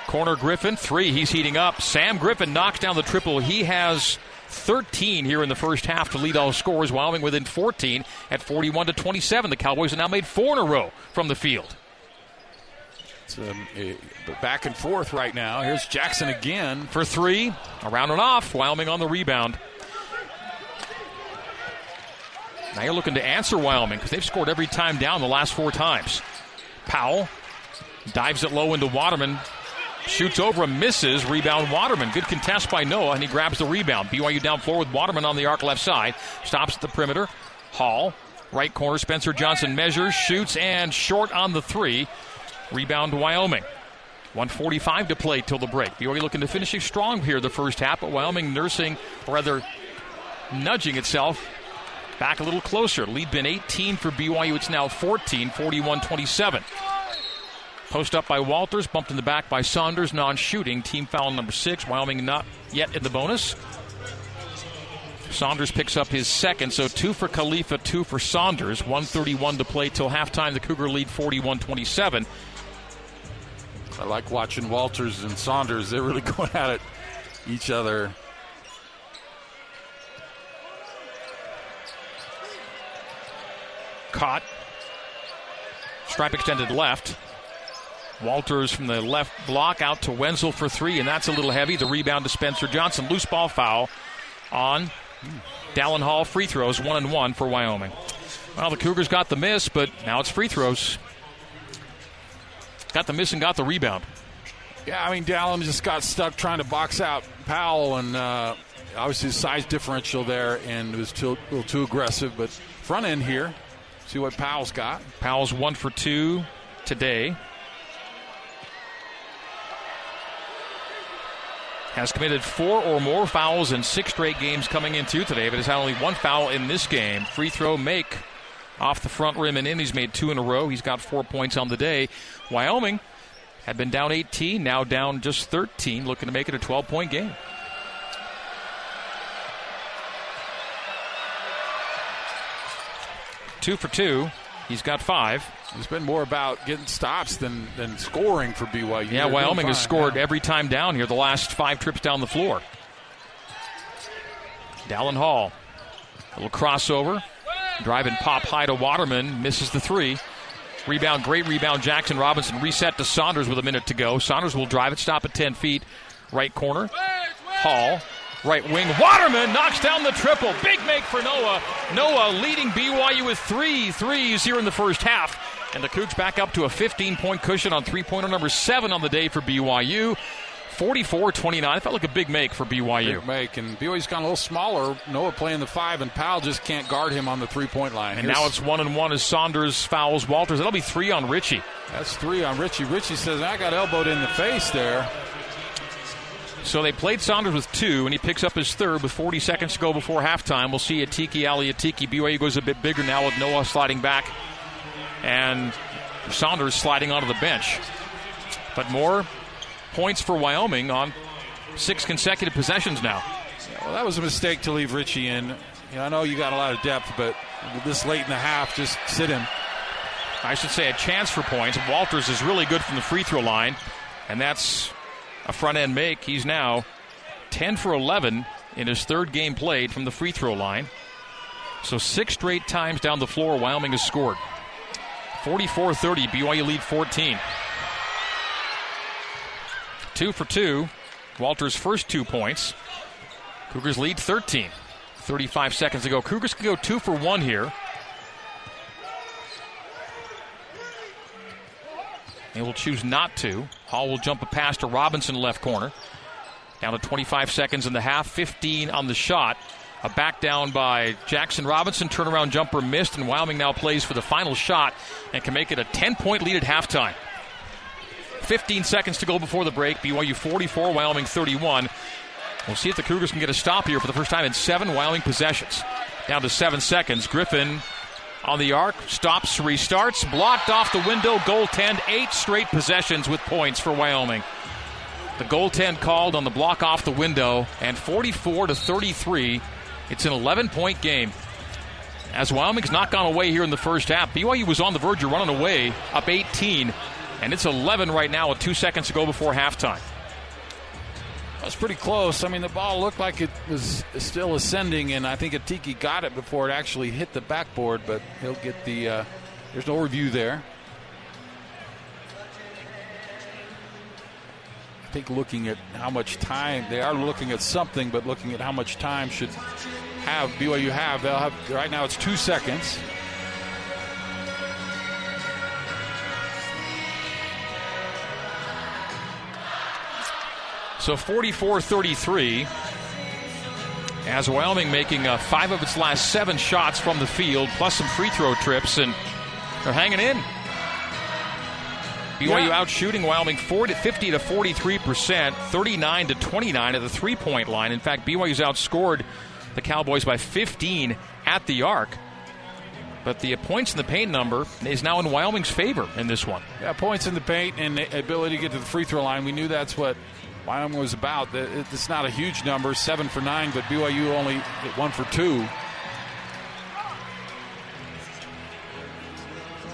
Corner 0.08 0.36
Griffin, 0.36 0.76
three. 0.76 1.12
He's 1.12 1.32
heating 1.32 1.58
up. 1.58 1.82
Sam 1.82 2.18
Griffin 2.18 2.54
knocks 2.54 2.80
down 2.80 2.96
the 2.96 3.04
triple. 3.04 3.40
He 3.40 3.64
has 3.64 4.18
13 4.54 5.26
here 5.26 5.44
in 5.44 5.50
the 5.50 5.56
first 5.56 5.86
half 5.86 6.12
to 6.12 6.18
lead 6.18 6.38
all 6.38 6.54
scores. 6.54 6.92
Wyoming 6.92 7.22
within 7.22 7.46
14 7.46 8.06
at 8.32 8.42
41 8.42 8.88
to 8.88 8.94
27. 8.94 9.50
The 9.50 9.56
Cowboys 9.56 9.92
have 9.92 10.00
now 10.00 10.08
made 10.08 10.26
four 10.26 10.54
in 10.54 10.60
a 10.60 10.70
row 10.70 10.92
from 11.12 11.28
the 11.28 11.36
field. 11.36 11.76
It's 13.26 13.38
um, 13.38 13.68
a 13.78 13.96
back 14.42 14.66
and 14.66 14.76
forth 14.76 15.14
right 15.14 15.34
now. 15.34 15.62
Here's 15.62 15.86
Jackson 15.88 16.30
again 16.30 16.88
for 16.88 17.06
three. 17.06 17.54
Around 17.84 18.12
and 18.12 18.22
off. 18.22 18.54
Wyoming 18.54 18.90
on 18.90 19.00
the 19.00 19.08
rebound. 19.08 19.58
Now 22.76 22.84
you're 22.84 22.94
looking 22.94 23.14
to 23.16 23.24
answer 23.24 23.58
Wyoming 23.58 24.00
because 24.00 24.12
they've 24.12 24.26
scored 24.26 24.50
every 24.50 24.68
time 24.68 24.98
down 24.98 25.22
the 25.22 25.28
last 25.28 25.54
four 25.54 25.72
times. 25.72 26.22
Powell 26.86 27.30
dives 28.12 28.44
it 28.44 28.52
low 28.52 28.74
into 28.74 28.88
Waterman. 28.88 29.38
Shoots 30.08 30.40
over 30.40 30.64
and 30.64 30.80
misses. 30.80 31.26
Rebound 31.26 31.72
Waterman. 31.72 32.12
Good 32.14 32.26
contest 32.26 32.70
by 32.70 32.84
Noah, 32.84 33.14
and 33.14 33.22
he 33.24 33.28
grabs 33.28 33.58
the 33.58 33.66
rebound. 33.66 34.10
BYU 34.10 34.42
down 34.42 34.60
floor 34.60 34.80
with 34.80 34.92
Waterman 34.92 35.26
on 35.26 35.36
the 35.36 35.46
arc 35.46 35.64
left 35.64 35.82
side. 35.82 36.16
Stops 36.44 36.76
at 36.76 36.82
the 36.82 36.88
perimeter. 36.88 37.28
Hall, 37.72 38.14
right 38.52 38.74
corner. 38.74 38.98
Spencer 38.98 39.34
Johnson 39.34 39.76
measures, 39.76 40.14
shoots, 40.14 40.58
and 40.58 40.94
short 40.94 41.32
on 41.32 41.54
the 41.54 41.62
three. 41.62 42.08
Rebound 42.72 43.14
Wyoming. 43.14 43.64
145 44.34 45.10
to 45.10 45.16
play 45.16 45.42
till 45.42 45.60
the 45.60 45.68
break. 45.68 45.92
BYU 45.92 46.22
looking 46.22 46.42
to 46.42 46.48
finish 46.48 46.74
strong 46.84 47.22
here 47.22 47.40
the 47.40 47.50
first 47.50 47.80
half, 47.80 48.02
but 48.02 48.12
Wyoming 48.12 48.54
nursing, 48.54 48.98
rather 49.28 49.64
nudging 50.52 50.98
itself 50.98 51.48
back 52.20 52.40
a 52.40 52.44
little 52.44 52.62
closer. 52.62 53.06
Lead 53.06 53.30
been 53.32 53.46
18 53.46 53.96
for 53.96 54.10
BYU. 54.12 54.56
It's 54.56 54.70
now 54.70 54.88
14, 54.88 55.50
41 55.50 56.02
27. 56.02 56.64
Post 57.94 58.16
up 58.16 58.28
by 58.28 58.40
Walters, 58.40 58.88
bumped 58.88 59.12
in 59.12 59.18
the 59.18 59.22
back 59.22 59.50
by 59.50 59.62
Saunders, 59.62 60.16
non 60.16 60.36
shooting. 60.36 60.82
Team 60.82 61.06
foul 61.06 61.30
number 61.30 61.52
six. 61.52 61.88
Wyoming 61.88 62.26
not 62.26 62.44
yet 62.72 62.96
in 62.96 63.04
the 63.04 63.10
bonus. 63.12 63.56
Saunders 65.30 65.70
picks 65.70 65.96
up 65.96 66.08
his 66.08 66.28
second, 66.28 66.74
so 66.74 66.88
two 66.88 67.14
for 67.14 67.28
Khalifa, 67.28 67.78
two 67.78 68.04
for 68.04 68.18
Saunders. 68.18 68.82
131 68.82 69.60
to 69.60 69.64
play 69.64 69.90
till 69.90 70.10
halftime. 70.10 70.54
The 70.54 70.60
Cougar 70.60 70.90
lead 70.90 71.08
41 71.08 71.60
27. 71.60 72.26
I 74.00 74.04
like 74.06 74.32
watching 74.32 74.72
Walters 74.72 75.24
and 75.24 75.38
Saunders. 75.38 75.92
They're 75.92 76.02
really 76.02 76.22
going 76.36 76.50
at 76.56 76.72
it 76.72 76.82
each 77.48 77.70
other. 77.70 78.12
Caught. 84.12 84.42
Stripe 86.08 86.34
extended 86.34 86.72
left. 86.72 87.16
Walters 88.22 88.72
from 88.72 88.88
the 88.88 89.02
left 89.02 89.32
block 89.48 89.82
out 89.82 90.04
to 90.04 90.12
Wenzel 90.12 90.52
for 90.52 90.70
three, 90.70 91.00
and 91.00 91.08
that's 91.08 91.28
a 91.28 91.32
little 91.32 91.52
heavy. 91.52 91.76
The 91.76 91.86
rebound 91.86 92.26
to 92.26 92.30
Spencer 92.30 92.68
Johnson. 92.68 93.08
Loose 93.10 93.26
ball 93.26 93.48
foul 93.48 93.90
on 94.52 94.92
Dallin 95.74 96.02
Hall. 96.02 96.26
Free 96.26 96.46
throws, 96.46 96.82
one 96.82 96.98
and 96.98 97.12
one 97.12 97.34
for 97.34 97.48
Wyoming. 97.48 97.92
Well, 98.56 98.70
the 98.70 98.78
Cougars 98.78 99.08
got 99.08 99.30
the 99.30 99.36
miss, 99.36 99.68
but 99.68 99.90
now 100.06 100.20
it's 100.20 100.30
free 100.30 100.48
throws. 100.48 100.98
Got 102.94 103.08
the 103.08 103.14
miss 103.14 103.32
and 103.32 103.42
got 103.42 103.56
the 103.56 103.64
rebound. 103.64 104.04
Yeah, 104.86 105.04
I 105.04 105.12
mean, 105.12 105.24
Dallin 105.24 105.62
just 105.64 105.84
got 105.84 106.04
stuck 106.04 106.36
trying 106.36 106.60
to 106.60 106.64
box 106.66 107.02
out 107.02 107.24
Powell, 107.46 107.96
and 107.98 108.16
uh, 108.16 108.56
obviously 108.96 109.30
the 109.30 109.34
size 109.34 109.66
differential 109.66 110.24
there, 110.24 110.60
and 110.68 110.94
it 110.94 110.98
was 110.98 111.12
too, 111.12 111.32
a 111.32 111.38
little 111.54 111.64
too 111.64 111.84
aggressive. 111.84 112.34
But 112.38 112.50
front 112.50 113.06
end 113.06 113.24
here, 113.24 113.54
see 114.06 114.20
what 114.20 114.38
Powell's 114.38 114.72
got. 114.72 115.02
Powell's 115.20 115.54
one 115.54 115.74
for 115.74 115.90
two 115.90 116.44
today. 116.86 117.36
Has 121.94 122.12
committed 122.12 122.44
four 122.44 122.84
or 122.84 123.00
more 123.00 123.28
fouls 123.28 123.72
in 123.72 123.84
six 123.84 124.12
straight 124.12 124.40
games 124.40 124.68
coming 124.68 124.96
into 124.96 125.24
today, 125.24 125.50
but 125.50 125.58
has 125.58 125.68
had 125.68 125.78
only 125.78 125.94
one 125.96 126.16
foul 126.16 126.50
in 126.50 126.68
this 126.68 126.88
game. 126.88 127.24
Free 127.26 127.50
throw 127.50 127.78
make 127.78 128.18
off 128.80 129.02
the 129.02 129.10
front 129.10 129.38
rim 129.38 129.58
and 129.58 129.68
in. 129.68 129.78
He's 129.78 129.94
made 129.94 130.14
two 130.14 130.32
in 130.32 130.38
a 130.38 130.42
row. 130.42 130.70
He's 130.70 130.82
got 130.82 131.00
four 131.00 131.24
points 131.24 131.56
on 131.56 131.68
the 131.68 131.78
day. 131.78 132.10
Wyoming 132.50 133.00
had 133.66 133.78
been 133.78 133.92
down 133.92 134.12
18, 134.12 134.64
now 134.64 134.84
down 134.84 135.22
just 135.22 135.50
13, 135.50 136.06
looking 136.06 136.28
to 136.28 136.34
make 136.34 136.50
it 136.50 136.56
a 136.56 136.60
12 136.60 136.88
point 136.88 137.12
game. 137.12 137.32
Two 143.62 143.78
for 143.78 143.88
two. 143.88 144.30
He's 144.74 144.82
got 144.82 145.04
five. 145.04 145.46
It's 145.76 145.86
been 145.86 146.02
more 146.02 146.24
about 146.24 146.66
getting 146.66 146.88
stops 146.88 147.38
than, 147.38 147.68
than 147.78 147.96
scoring 148.00 148.54
for 148.54 148.66
BYU. 148.66 149.04
Yeah, 149.12 149.26
They're 149.26 149.34
Wyoming 149.36 149.68
has 149.68 149.80
scored 149.80 150.18
every 150.18 150.40
time 150.40 150.68
down 150.68 150.96
here 150.96 151.06
the 151.06 151.14
last 151.14 151.54
five 151.54 151.78
trips 151.80 152.00
down 152.00 152.22
the 152.22 152.26
floor. 152.26 152.60
Dallin 154.88 155.14
Hall. 155.14 155.52
A 156.32 156.40
little 156.40 156.50
crossover. 156.50 157.22
Driving 157.84 158.16
pop 158.16 158.42
high 158.42 158.66
to 158.66 158.74
Waterman. 158.74 159.44
Misses 159.44 159.70
the 159.70 159.80
three. 159.80 160.18
Rebound, 160.88 161.24
great 161.24 161.48
rebound. 161.48 161.84
Jackson 161.84 162.18
Robinson 162.18 162.60
reset 162.60 162.98
to 162.98 163.06
Saunders 163.06 163.48
with 163.48 163.60
a 163.60 163.64
minute 163.64 163.86
to 163.86 163.94
go. 163.94 164.18
Saunders 164.18 164.56
will 164.56 164.66
drive 164.66 164.92
it, 164.92 164.98
stop 164.98 165.24
at 165.24 165.36
10 165.36 165.54
feet. 165.54 165.84
Right 166.32 166.52
corner. 166.56 166.90
Hall 167.46 168.02
Right 168.44 168.64
wing. 168.70 168.88
Waterman 169.00 169.54
knocks 169.54 169.80
down 169.80 170.04
the 170.04 170.12
triple. 170.12 170.54
Big 170.62 170.80
make 170.86 171.04
for 171.04 171.22
Noah. 171.22 171.62
Noah 171.96 172.32
leading 172.42 172.70
BYU 172.70 173.26
with 173.26 173.40
three 173.40 173.92
threes 173.92 174.44
here 174.44 174.60
in 174.60 174.66
the 174.66 174.72
first 174.72 175.02
half. 175.02 175.40
And 175.74 175.84
the 175.84 175.90
Cougs 175.90 176.16
back 176.16 176.40
up 176.40 176.54
to 176.54 176.66
a 176.66 176.70
15 176.70 177.16
point 177.16 177.42
cushion 177.42 177.72
on 177.74 177.84
three 177.84 178.04
pointer 178.04 178.28
number 178.28 178.50
seven 178.50 178.92
on 178.92 179.02
the 179.02 179.10
day 179.10 179.30
for 179.30 179.42
BYU. 179.42 180.18
44 180.74 181.32
29. 181.32 181.78
It 181.78 181.84
Felt 181.84 181.94
like 181.94 182.04
a 182.04 182.08
big 182.08 182.30
make 182.30 182.54
for 182.54 182.66
BYU. 182.66 183.20
Big 183.20 183.28
make. 183.28 183.58
And 183.58 183.80
BYU's 183.80 184.08
gone 184.08 184.24
a 184.24 184.26
little 184.26 184.36
smaller. 184.36 184.98
Noah 185.10 185.32
playing 185.32 185.60
the 185.60 185.68
five, 185.68 186.02
and 186.02 186.12
Powell 186.12 186.42
just 186.42 186.64
can't 186.64 186.88
guard 186.90 187.14
him 187.14 187.28
on 187.28 187.40
the 187.40 187.48
three 187.48 187.68
point 187.68 187.94
line. 187.94 188.18
And 188.18 188.26
Here's, 188.26 188.38
now 188.38 188.46
it's 188.48 188.62
one 188.62 188.80
and 188.80 188.96
one 188.96 189.12
as 189.14 189.24
Saunders 189.24 189.86
fouls 189.86 190.28
Walters. 190.28 190.60
That'll 190.60 190.72
be 190.72 190.82
three 190.82 191.12
on 191.12 191.30
Richie. 191.30 191.62
That's 191.92 192.16
three 192.18 192.44
on 192.44 192.58
Richie. 192.58 192.86
Richie 192.86 193.16
says, 193.16 193.42
I 193.42 193.58
got 193.58 193.74
elbowed 193.74 194.08
in 194.08 194.20
the 194.20 194.28
face 194.28 194.72
there. 194.72 195.08
So 196.64 196.82
they 196.82 196.92
played 196.92 197.22
Saunders 197.22 197.54
with 197.54 197.72
two, 197.72 198.06
and 198.06 198.14
he 198.14 198.18
picks 198.18 198.44
up 198.44 198.54
his 198.54 198.74
third 198.74 199.04
with 199.04 199.12
40 199.12 199.40
seconds 199.40 199.74
to 199.74 199.80
go 199.80 199.94
before 199.94 200.22
halftime. 200.22 200.70
We'll 200.70 200.80
see 200.80 201.06
Atiki 201.06 201.50
Ali 201.50 201.72
Atiki. 201.72 202.10
BYU 202.10 202.40
goes 202.40 202.58
a 202.58 202.62
bit 202.62 202.82
bigger 202.82 203.04
now 203.04 203.26
with 203.26 203.38
Noah 203.38 203.66
sliding 203.66 204.00
back 204.00 204.26
and 205.24 205.74
Saunders 206.30 206.76
sliding 206.76 207.12
onto 207.12 207.28
the 207.28 207.38
bench. 207.40 207.80
But 208.76 208.90
more 208.92 209.26
points 209.94 210.22
for 210.22 210.38
Wyoming 210.38 210.92
on 210.92 211.14
six 211.76 212.06
consecutive 212.06 212.54
possessions 212.54 213.02
now. 213.04 213.24
Well, 213.82 213.94
that 213.94 214.06
was 214.06 214.18
a 214.18 214.22
mistake 214.22 214.62
to 214.62 214.72
leave 214.72 214.94
Richie 214.94 215.28
in. 215.28 215.50
You 215.50 215.96
know, 215.96 216.04
I 216.04 216.10
know 216.10 216.24
you 216.24 216.38
got 216.38 216.54
a 216.54 216.58
lot 216.58 216.74
of 216.74 216.82
depth, 216.82 217.12
but 217.18 217.36
this 217.86 218.06
late 218.06 218.24
in 218.24 218.30
the 218.30 218.36
half, 218.36 218.76
just 218.76 218.98
sit 219.08 219.30
him. 219.30 219.46
I 220.44 220.56
should 220.56 220.72
say 220.72 220.90
a 220.90 220.94
chance 220.94 221.30
for 221.30 221.42
points. 221.44 221.78
Walters 221.90 222.30
is 222.30 222.44
really 222.44 222.66
good 222.66 222.84
from 222.84 222.96
the 222.96 223.02
free 223.02 223.24
throw 223.24 223.40
line, 223.40 223.76
and 224.28 224.42
that's 224.42 224.92
a 225.46 225.54
front 225.54 225.78
end 225.78 225.96
make. 225.96 226.24
He's 226.24 226.46
now 226.46 226.86
10 227.52 227.78
for 227.78 227.94
11 227.94 228.46
in 228.76 228.88
his 228.88 229.04
third 229.06 229.32
game 229.32 229.56
played 229.56 229.92
from 229.92 230.06
the 230.06 230.12
free 230.12 230.32
throw 230.32 230.54
line. 230.54 230.88
So 231.84 231.98
six 231.98 232.34
straight 232.34 232.68
times 232.68 233.02
down 233.02 233.20
the 233.20 233.28
floor, 233.28 233.58
Wyoming 233.58 233.92
has 233.92 234.04
scored. 234.04 234.38
44 235.44 235.94
30, 235.94 236.28
BYU 236.28 236.66
lead 236.66 236.82
14. 236.82 237.38
Two 240.14 240.32
for 240.32 240.46
two. 240.46 240.88
Walter's 241.40 241.76
first 241.76 242.08
two 242.08 242.24
points. 242.24 242.74
Cougars 243.72 243.98
lead 243.98 244.20
13. 244.20 244.70
35 245.18 245.74
seconds 245.74 246.06
ago. 246.06 246.22
Cougars 246.22 246.54
can 246.54 246.64
go 246.64 246.76
two 246.76 247.00
for 247.00 247.16
one 247.16 247.42
here. 247.42 247.74
They 252.54 252.62
will 252.62 252.74
choose 252.74 253.04
not 253.04 253.36
to. 253.38 253.68
Hall 253.88 254.10
will 254.10 254.18
jump 254.18 254.42
a 254.42 254.46
pass 254.46 254.78
to 254.78 254.88
Robinson 254.88 255.36
left 255.36 255.62
corner. 255.62 255.92
Down 256.82 256.94
to 256.94 257.00
25 257.00 257.50
seconds 257.52 257.88
in 257.88 257.94
the 257.94 258.02
half, 258.02 258.28
15 258.28 258.90
on 258.90 259.08
the 259.08 259.14
shot. 259.14 259.58
A 260.04 260.10
back 260.10 260.42
down 260.42 260.72
by 260.72 261.16
Jackson 261.28 261.66
Robinson. 261.66 262.10
Turnaround 262.10 262.50
jumper 262.50 262.82
missed, 262.82 263.18
and 263.18 263.28
Wyoming 263.28 263.58
now 263.58 263.72
plays 263.72 264.04
for 264.04 264.14
the 264.14 264.22
final 264.22 264.54
shot 264.54 264.94
and 265.32 265.42
can 265.42 265.54
make 265.54 265.72
it 265.72 265.80
a 265.80 265.86
10 265.86 266.16
point 266.16 266.44
lead 266.44 266.58
at 266.58 266.64
halftime. 266.64 267.14
15 268.42 268.84
seconds 268.84 269.20
to 269.20 269.26
go 269.26 269.40
before 269.40 269.64
the 269.64 269.72
break. 269.72 269.98
BYU 269.98 270.36
44, 270.36 270.94
Wyoming 270.94 271.24
31. 271.24 271.88
We'll 272.68 272.76
see 272.76 272.90
if 272.90 272.98
the 272.98 273.04
Cougars 273.04 273.32
can 273.32 273.40
get 273.40 273.50
a 273.50 273.54
stop 273.54 273.88
here 273.88 274.02
for 274.02 274.08
the 274.08 274.14
first 274.14 274.30
time 274.30 274.44
in 274.44 274.54
seven 274.54 274.94
Wyoming 274.94 275.22
possessions. 275.22 275.82
Down 276.28 276.42
to 276.42 276.50
seven 276.50 276.82
seconds. 276.82 277.28
Griffin 277.28 277.82
on 278.46 278.60
the 278.60 278.74
arc, 278.74 278.96
stops, 279.08 279.60
restarts, 279.60 280.30
blocked 280.30 280.70
off 280.70 280.92
the 280.92 281.04
window, 281.08 281.38
goaltend, 281.38 282.00
eight 282.08 282.32
straight 282.34 282.68
possessions 282.68 283.30
with 283.30 283.40
points 283.42 283.80
for 283.80 283.92
Wyoming. 283.92 284.44
The 285.40 285.46
goaltend 285.46 286.00
called 286.00 286.36
on 286.36 286.44
the 286.44 286.50
block 286.50 286.84
off 286.84 287.06
the 287.06 287.12
window, 287.12 287.66
and 287.82 287.98
44 287.98 288.68
to 288.68 288.76
33. 288.76 289.62
It's 290.10 290.26
an 290.26 290.34
11 290.34 290.70
point 290.70 291.02
game. 291.02 291.32
As 292.34 292.52
Wyoming's 292.52 292.92
not 292.92 293.12
gone 293.12 293.26
away 293.26 293.52
here 293.52 293.64
in 293.64 293.70
the 293.70 293.78
first 293.78 294.10
half, 294.10 294.34
BYU 294.34 294.68
was 294.68 294.80
on 294.80 294.94
the 294.94 295.00
verge 295.00 295.24
of 295.24 295.32
running 295.32 295.56
away, 295.56 295.94
up 296.14 296.28
18, 296.28 296.94
and 297.42 297.54
it's 297.54 297.66
11 297.66 298.12
right 298.12 298.30
now 298.30 298.50
with 298.50 298.60
two 298.60 298.74
seconds 298.74 299.08
to 299.08 299.14
go 299.14 299.26
before 299.26 299.54
halftime. 299.54 300.00
That's 301.64 301.78
pretty 301.78 301.96
close. 301.96 302.44
I 302.44 302.50
mean, 302.50 302.62
the 302.62 302.68
ball 302.68 303.00
looked 303.00 303.20
like 303.20 303.40
it 303.40 303.50
was 303.70 304.04
still 304.18 304.56
ascending, 304.56 305.14
and 305.14 305.26
I 305.26 305.38
think 305.38 305.54
Atiki 305.54 305.98
got 305.98 306.26
it 306.26 306.36
before 306.36 306.70
it 306.70 306.74
actually 306.74 307.10
hit 307.10 307.32
the 307.32 307.40
backboard, 307.40 308.02
but 308.06 308.22
he'll 308.42 308.56
get 308.56 308.84
the. 308.84 309.08
Uh, 309.08 309.26
there's 309.72 309.88
no 309.88 309.98
review 309.98 310.30
there. 310.30 310.62
I 315.04 315.08
think 315.14 315.30
looking 315.30 315.70
at 315.70 315.78
how 315.94 316.10
much 316.10 316.36
time 316.36 316.84
they 316.90 317.00
are 317.00 317.14
looking 317.14 317.54
at 317.54 317.62
something, 317.62 318.10
but 318.10 318.28
looking 318.28 318.52
at 318.52 318.60
how 318.60 318.74
much 318.74 318.98
time 318.98 319.30
should 319.30 319.50
have 320.26 320.50
BYU 320.52 320.90
have. 320.90 321.24
They'll 321.24 321.38
have 321.38 321.54
right 321.70 321.90
now. 321.90 322.04
It's 322.04 322.18
two 322.18 322.36
seconds. 322.36 323.00
So 331.04 331.18
44 331.18 331.82
33. 331.82 332.66
As 334.26 334.50
Wyoming 334.50 334.90
making 334.90 335.28
uh, 335.28 335.38
five 335.38 335.74
of 335.74 335.84
its 335.84 335.98
last 335.98 336.32
seven 336.32 336.56
shots 336.56 336.98
from 336.98 337.20
the 337.20 337.28
field, 337.28 337.68
plus 337.76 337.96
some 337.96 338.08
free 338.08 338.30
throw 338.30 338.56
trips, 338.56 338.98
and 338.98 339.14
they're 339.84 339.92
hanging 339.92 340.22
in. 340.22 340.38
BYU 342.40 342.68
yeah. 342.68 342.80
out 342.80 342.88
shooting 342.88 343.24
Wyoming 343.24 343.58
40, 343.58 343.96
50 343.96 344.32
to 344.32 344.40
43 344.40 344.98
percent, 345.00 345.56
39 345.58 346.28
to 346.28 346.36
29 346.36 346.96
at 346.96 347.02
the 347.02 347.10
three 347.10 347.36
point 347.36 347.68
line. 347.68 347.92
In 347.92 348.00
fact, 348.00 348.26
BYU's 348.26 348.60
outscored 348.60 349.24
the 349.76 349.82
Cowboys 349.82 350.24
by 350.24 350.38
15 350.38 351.18
at 351.46 351.68
the 351.68 351.82
arc. 351.82 352.18
But 353.26 353.42
the 353.42 353.58
points 353.58 353.92
in 353.92 353.98
the 353.98 354.06
paint 354.06 354.32
number 354.32 354.66
is 354.86 355.04
now 355.04 355.20
in 355.20 355.30
Wyoming's 355.32 355.70
favor 355.70 356.08
in 356.16 356.28
this 356.28 356.48
one. 356.48 356.62
Yeah, 356.80 356.94
points 356.94 357.28
in 357.28 357.34
the 357.34 357.42
paint 357.42 357.76
and 357.78 357.98
the 357.98 358.20
ability 358.20 358.56
to 358.56 358.62
get 358.62 358.72
to 358.72 358.80
the 358.80 358.86
free 358.86 359.04
throw 359.04 359.22
line. 359.22 359.44
We 359.44 359.52
knew 359.52 359.68
that's 359.68 359.98
what 359.98 360.16
Wyoming 360.66 360.98
was 360.98 361.14
about. 361.14 361.54
It's 361.54 362.08
not 362.08 362.26
a 362.26 362.30
huge 362.30 362.64
number, 362.64 362.94
seven 362.94 363.28
for 363.28 363.42
nine, 363.42 363.72
but 363.74 363.84
BYU 363.86 364.34
only 364.34 364.58
one 364.96 365.12
for 365.12 365.26
two. 365.26 365.66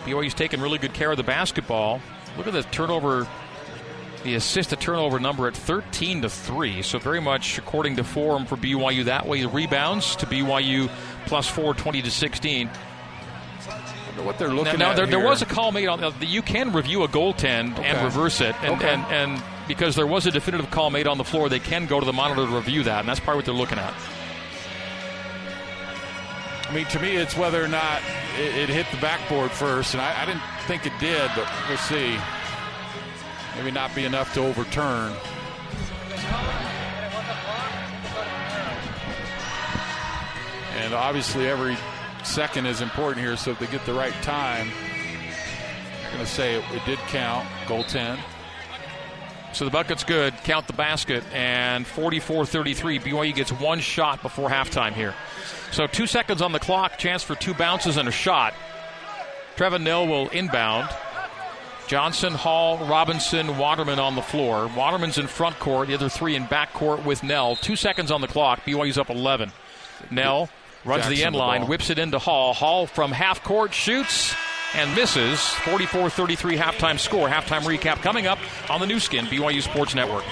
BYU's 0.05 0.33
taking 0.33 0.61
really 0.61 0.77
good 0.77 0.93
care 0.93 1.11
of 1.11 1.17
the 1.17 1.23
basketball. 1.23 2.01
Look 2.37 2.47
at 2.47 2.53
the 2.53 2.63
turnover, 2.63 3.27
the 4.23 4.35
assist 4.35 4.69
to 4.69 4.75
turnover 4.75 5.19
number 5.19 5.47
at 5.47 5.55
13 5.55 6.21
to 6.21 6.29
3. 6.29 6.83
So, 6.83 6.99
very 6.99 7.19
much 7.19 7.57
according 7.57 7.95
to 7.97 8.03
form 8.03 8.45
for 8.45 8.55
BYU 8.55 9.05
that 9.05 9.25
way. 9.25 9.41
The 9.41 9.49
rebounds 9.49 10.15
to 10.17 10.27
BYU 10.27 10.89
plus 11.25 11.47
4, 11.47 11.73
20 11.73 12.03
to 12.03 12.11
16 12.11 12.69
what 14.23 14.37
they're 14.37 14.53
looking 14.53 14.79
now, 14.79 14.91
at. 14.91 14.97
There, 14.97 15.05
there, 15.05 15.19
was 15.25 15.41
a 15.41 15.45
call 15.45 15.71
made 15.71 15.87
on. 15.87 16.03
Uh, 16.03 16.11
you 16.19 16.41
can 16.41 16.73
review 16.73 17.03
a 17.03 17.07
goaltend 17.07 17.79
okay. 17.79 17.85
and 17.85 18.03
reverse 18.03 18.41
it, 18.41 18.53
and, 18.61 18.75
okay. 18.75 18.89
and, 18.89 19.05
and 19.05 19.43
because 19.69 19.95
there 19.95 20.07
was 20.07 20.25
a 20.25 20.31
definitive 20.31 20.71
call 20.71 20.89
made 20.89 21.07
on 21.07 21.19
the 21.19 21.23
floor, 21.23 21.47
they 21.47 21.59
can 21.59 21.85
go 21.85 21.99
to 21.99 22.05
the 22.05 22.11
monitor 22.11 22.43
to 22.45 22.51
review 22.51 22.81
that, 22.83 23.01
and 23.01 23.07
that's 23.07 23.19
probably 23.19 23.37
what 23.37 23.45
they're 23.45 23.53
looking 23.53 23.77
at. 23.77 23.93
I 26.67 26.73
mean, 26.73 26.87
to 26.87 26.99
me, 26.99 27.15
it's 27.15 27.37
whether 27.37 27.63
or 27.63 27.67
not 27.67 28.01
it, 28.39 28.55
it 28.55 28.69
hit 28.69 28.87
the 28.91 28.97
backboard 28.97 29.51
first, 29.51 29.93
and 29.93 30.01
I, 30.01 30.23
I 30.23 30.25
didn't 30.25 30.41
think 30.65 30.87
it 30.87 30.93
did, 30.99 31.29
but 31.35 31.47
we'll 31.67 31.77
see. 31.77 32.17
Maybe 33.55 33.69
not 33.69 33.93
be 33.93 34.05
enough 34.05 34.33
to 34.33 34.41
overturn. 34.41 35.13
And 40.77 40.93
obviously, 40.95 41.47
every 41.47 41.77
second 42.23 42.65
is 42.65 42.81
important 42.81 43.23
here, 43.23 43.37
so 43.37 43.51
if 43.51 43.59
they 43.59 43.67
get 43.67 43.85
the 43.85 43.93
right 43.93 44.13
time, 44.23 44.71
I'm 46.05 46.13
going 46.13 46.25
to 46.25 46.31
say 46.31 46.55
it, 46.55 46.63
it 46.73 46.83
did 46.87 46.97
count, 47.09 47.47
goaltend. 47.65 48.19
So 49.53 49.65
the 49.65 49.71
bucket's 49.71 50.03
good. 50.03 50.33
Count 50.43 50.67
the 50.67 50.73
basket. 50.73 51.23
And 51.33 51.85
44 51.85 52.45
33. 52.45 52.99
BYU 52.99 53.35
gets 53.35 53.51
one 53.51 53.79
shot 53.79 54.21
before 54.21 54.49
halftime 54.49 54.93
here. 54.93 55.13
So 55.71 55.87
two 55.87 56.07
seconds 56.07 56.41
on 56.41 56.51
the 56.51 56.59
clock. 56.59 56.97
Chance 56.97 57.23
for 57.23 57.35
two 57.35 57.53
bounces 57.53 57.97
and 57.97 58.07
a 58.07 58.11
shot. 58.11 58.53
Trevin 59.55 59.81
Knell 59.81 60.07
will 60.07 60.29
inbound. 60.29 60.89
Johnson, 61.87 62.33
Hall, 62.33 62.77
Robinson, 62.85 63.57
Waterman 63.57 63.97
on 63.97 64.15
the 64.15 64.21
floor. 64.21 64.69
Waterman's 64.75 65.17
in 65.17 65.25
front 65.25 65.57
court, 65.57 65.87
the 65.87 65.95
other 65.95 66.07
three 66.07 66.35
in 66.35 66.45
back 66.45 66.71
court 66.71 67.03
with 67.03 67.23
Knell. 67.23 67.55
Two 67.55 67.75
seconds 67.75 68.11
on 68.11 68.21
the 68.21 68.27
clock. 68.27 68.63
BYU's 68.63 68.99
up 68.99 69.09
11. 69.09 69.51
Knell 70.11 70.49
runs 70.85 71.03
Jackson 71.03 71.17
the 71.17 71.23
end 71.23 71.35
line, 71.35 71.67
whips 71.67 71.89
it 71.89 71.97
into 71.97 72.19
Hall. 72.19 72.53
Hall 72.53 72.85
from 72.85 73.11
half 73.11 73.43
court 73.43 73.73
shoots 73.73 74.35
and 74.75 74.93
misses. 74.95 75.41
44 75.65 76.09
33 76.09 76.57
halftime 76.57 76.99
score. 76.99 77.27
Halftime 77.29 77.61
recap 77.61 78.01
coming 78.01 78.27
up 78.27 78.39
on 78.69 78.79
the 78.79 78.87
Nu 78.87 78.99
Skin, 78.99 79.25
BYU 79.25 79.61
Sports 79.61 79.95
Network. 79.95 80.25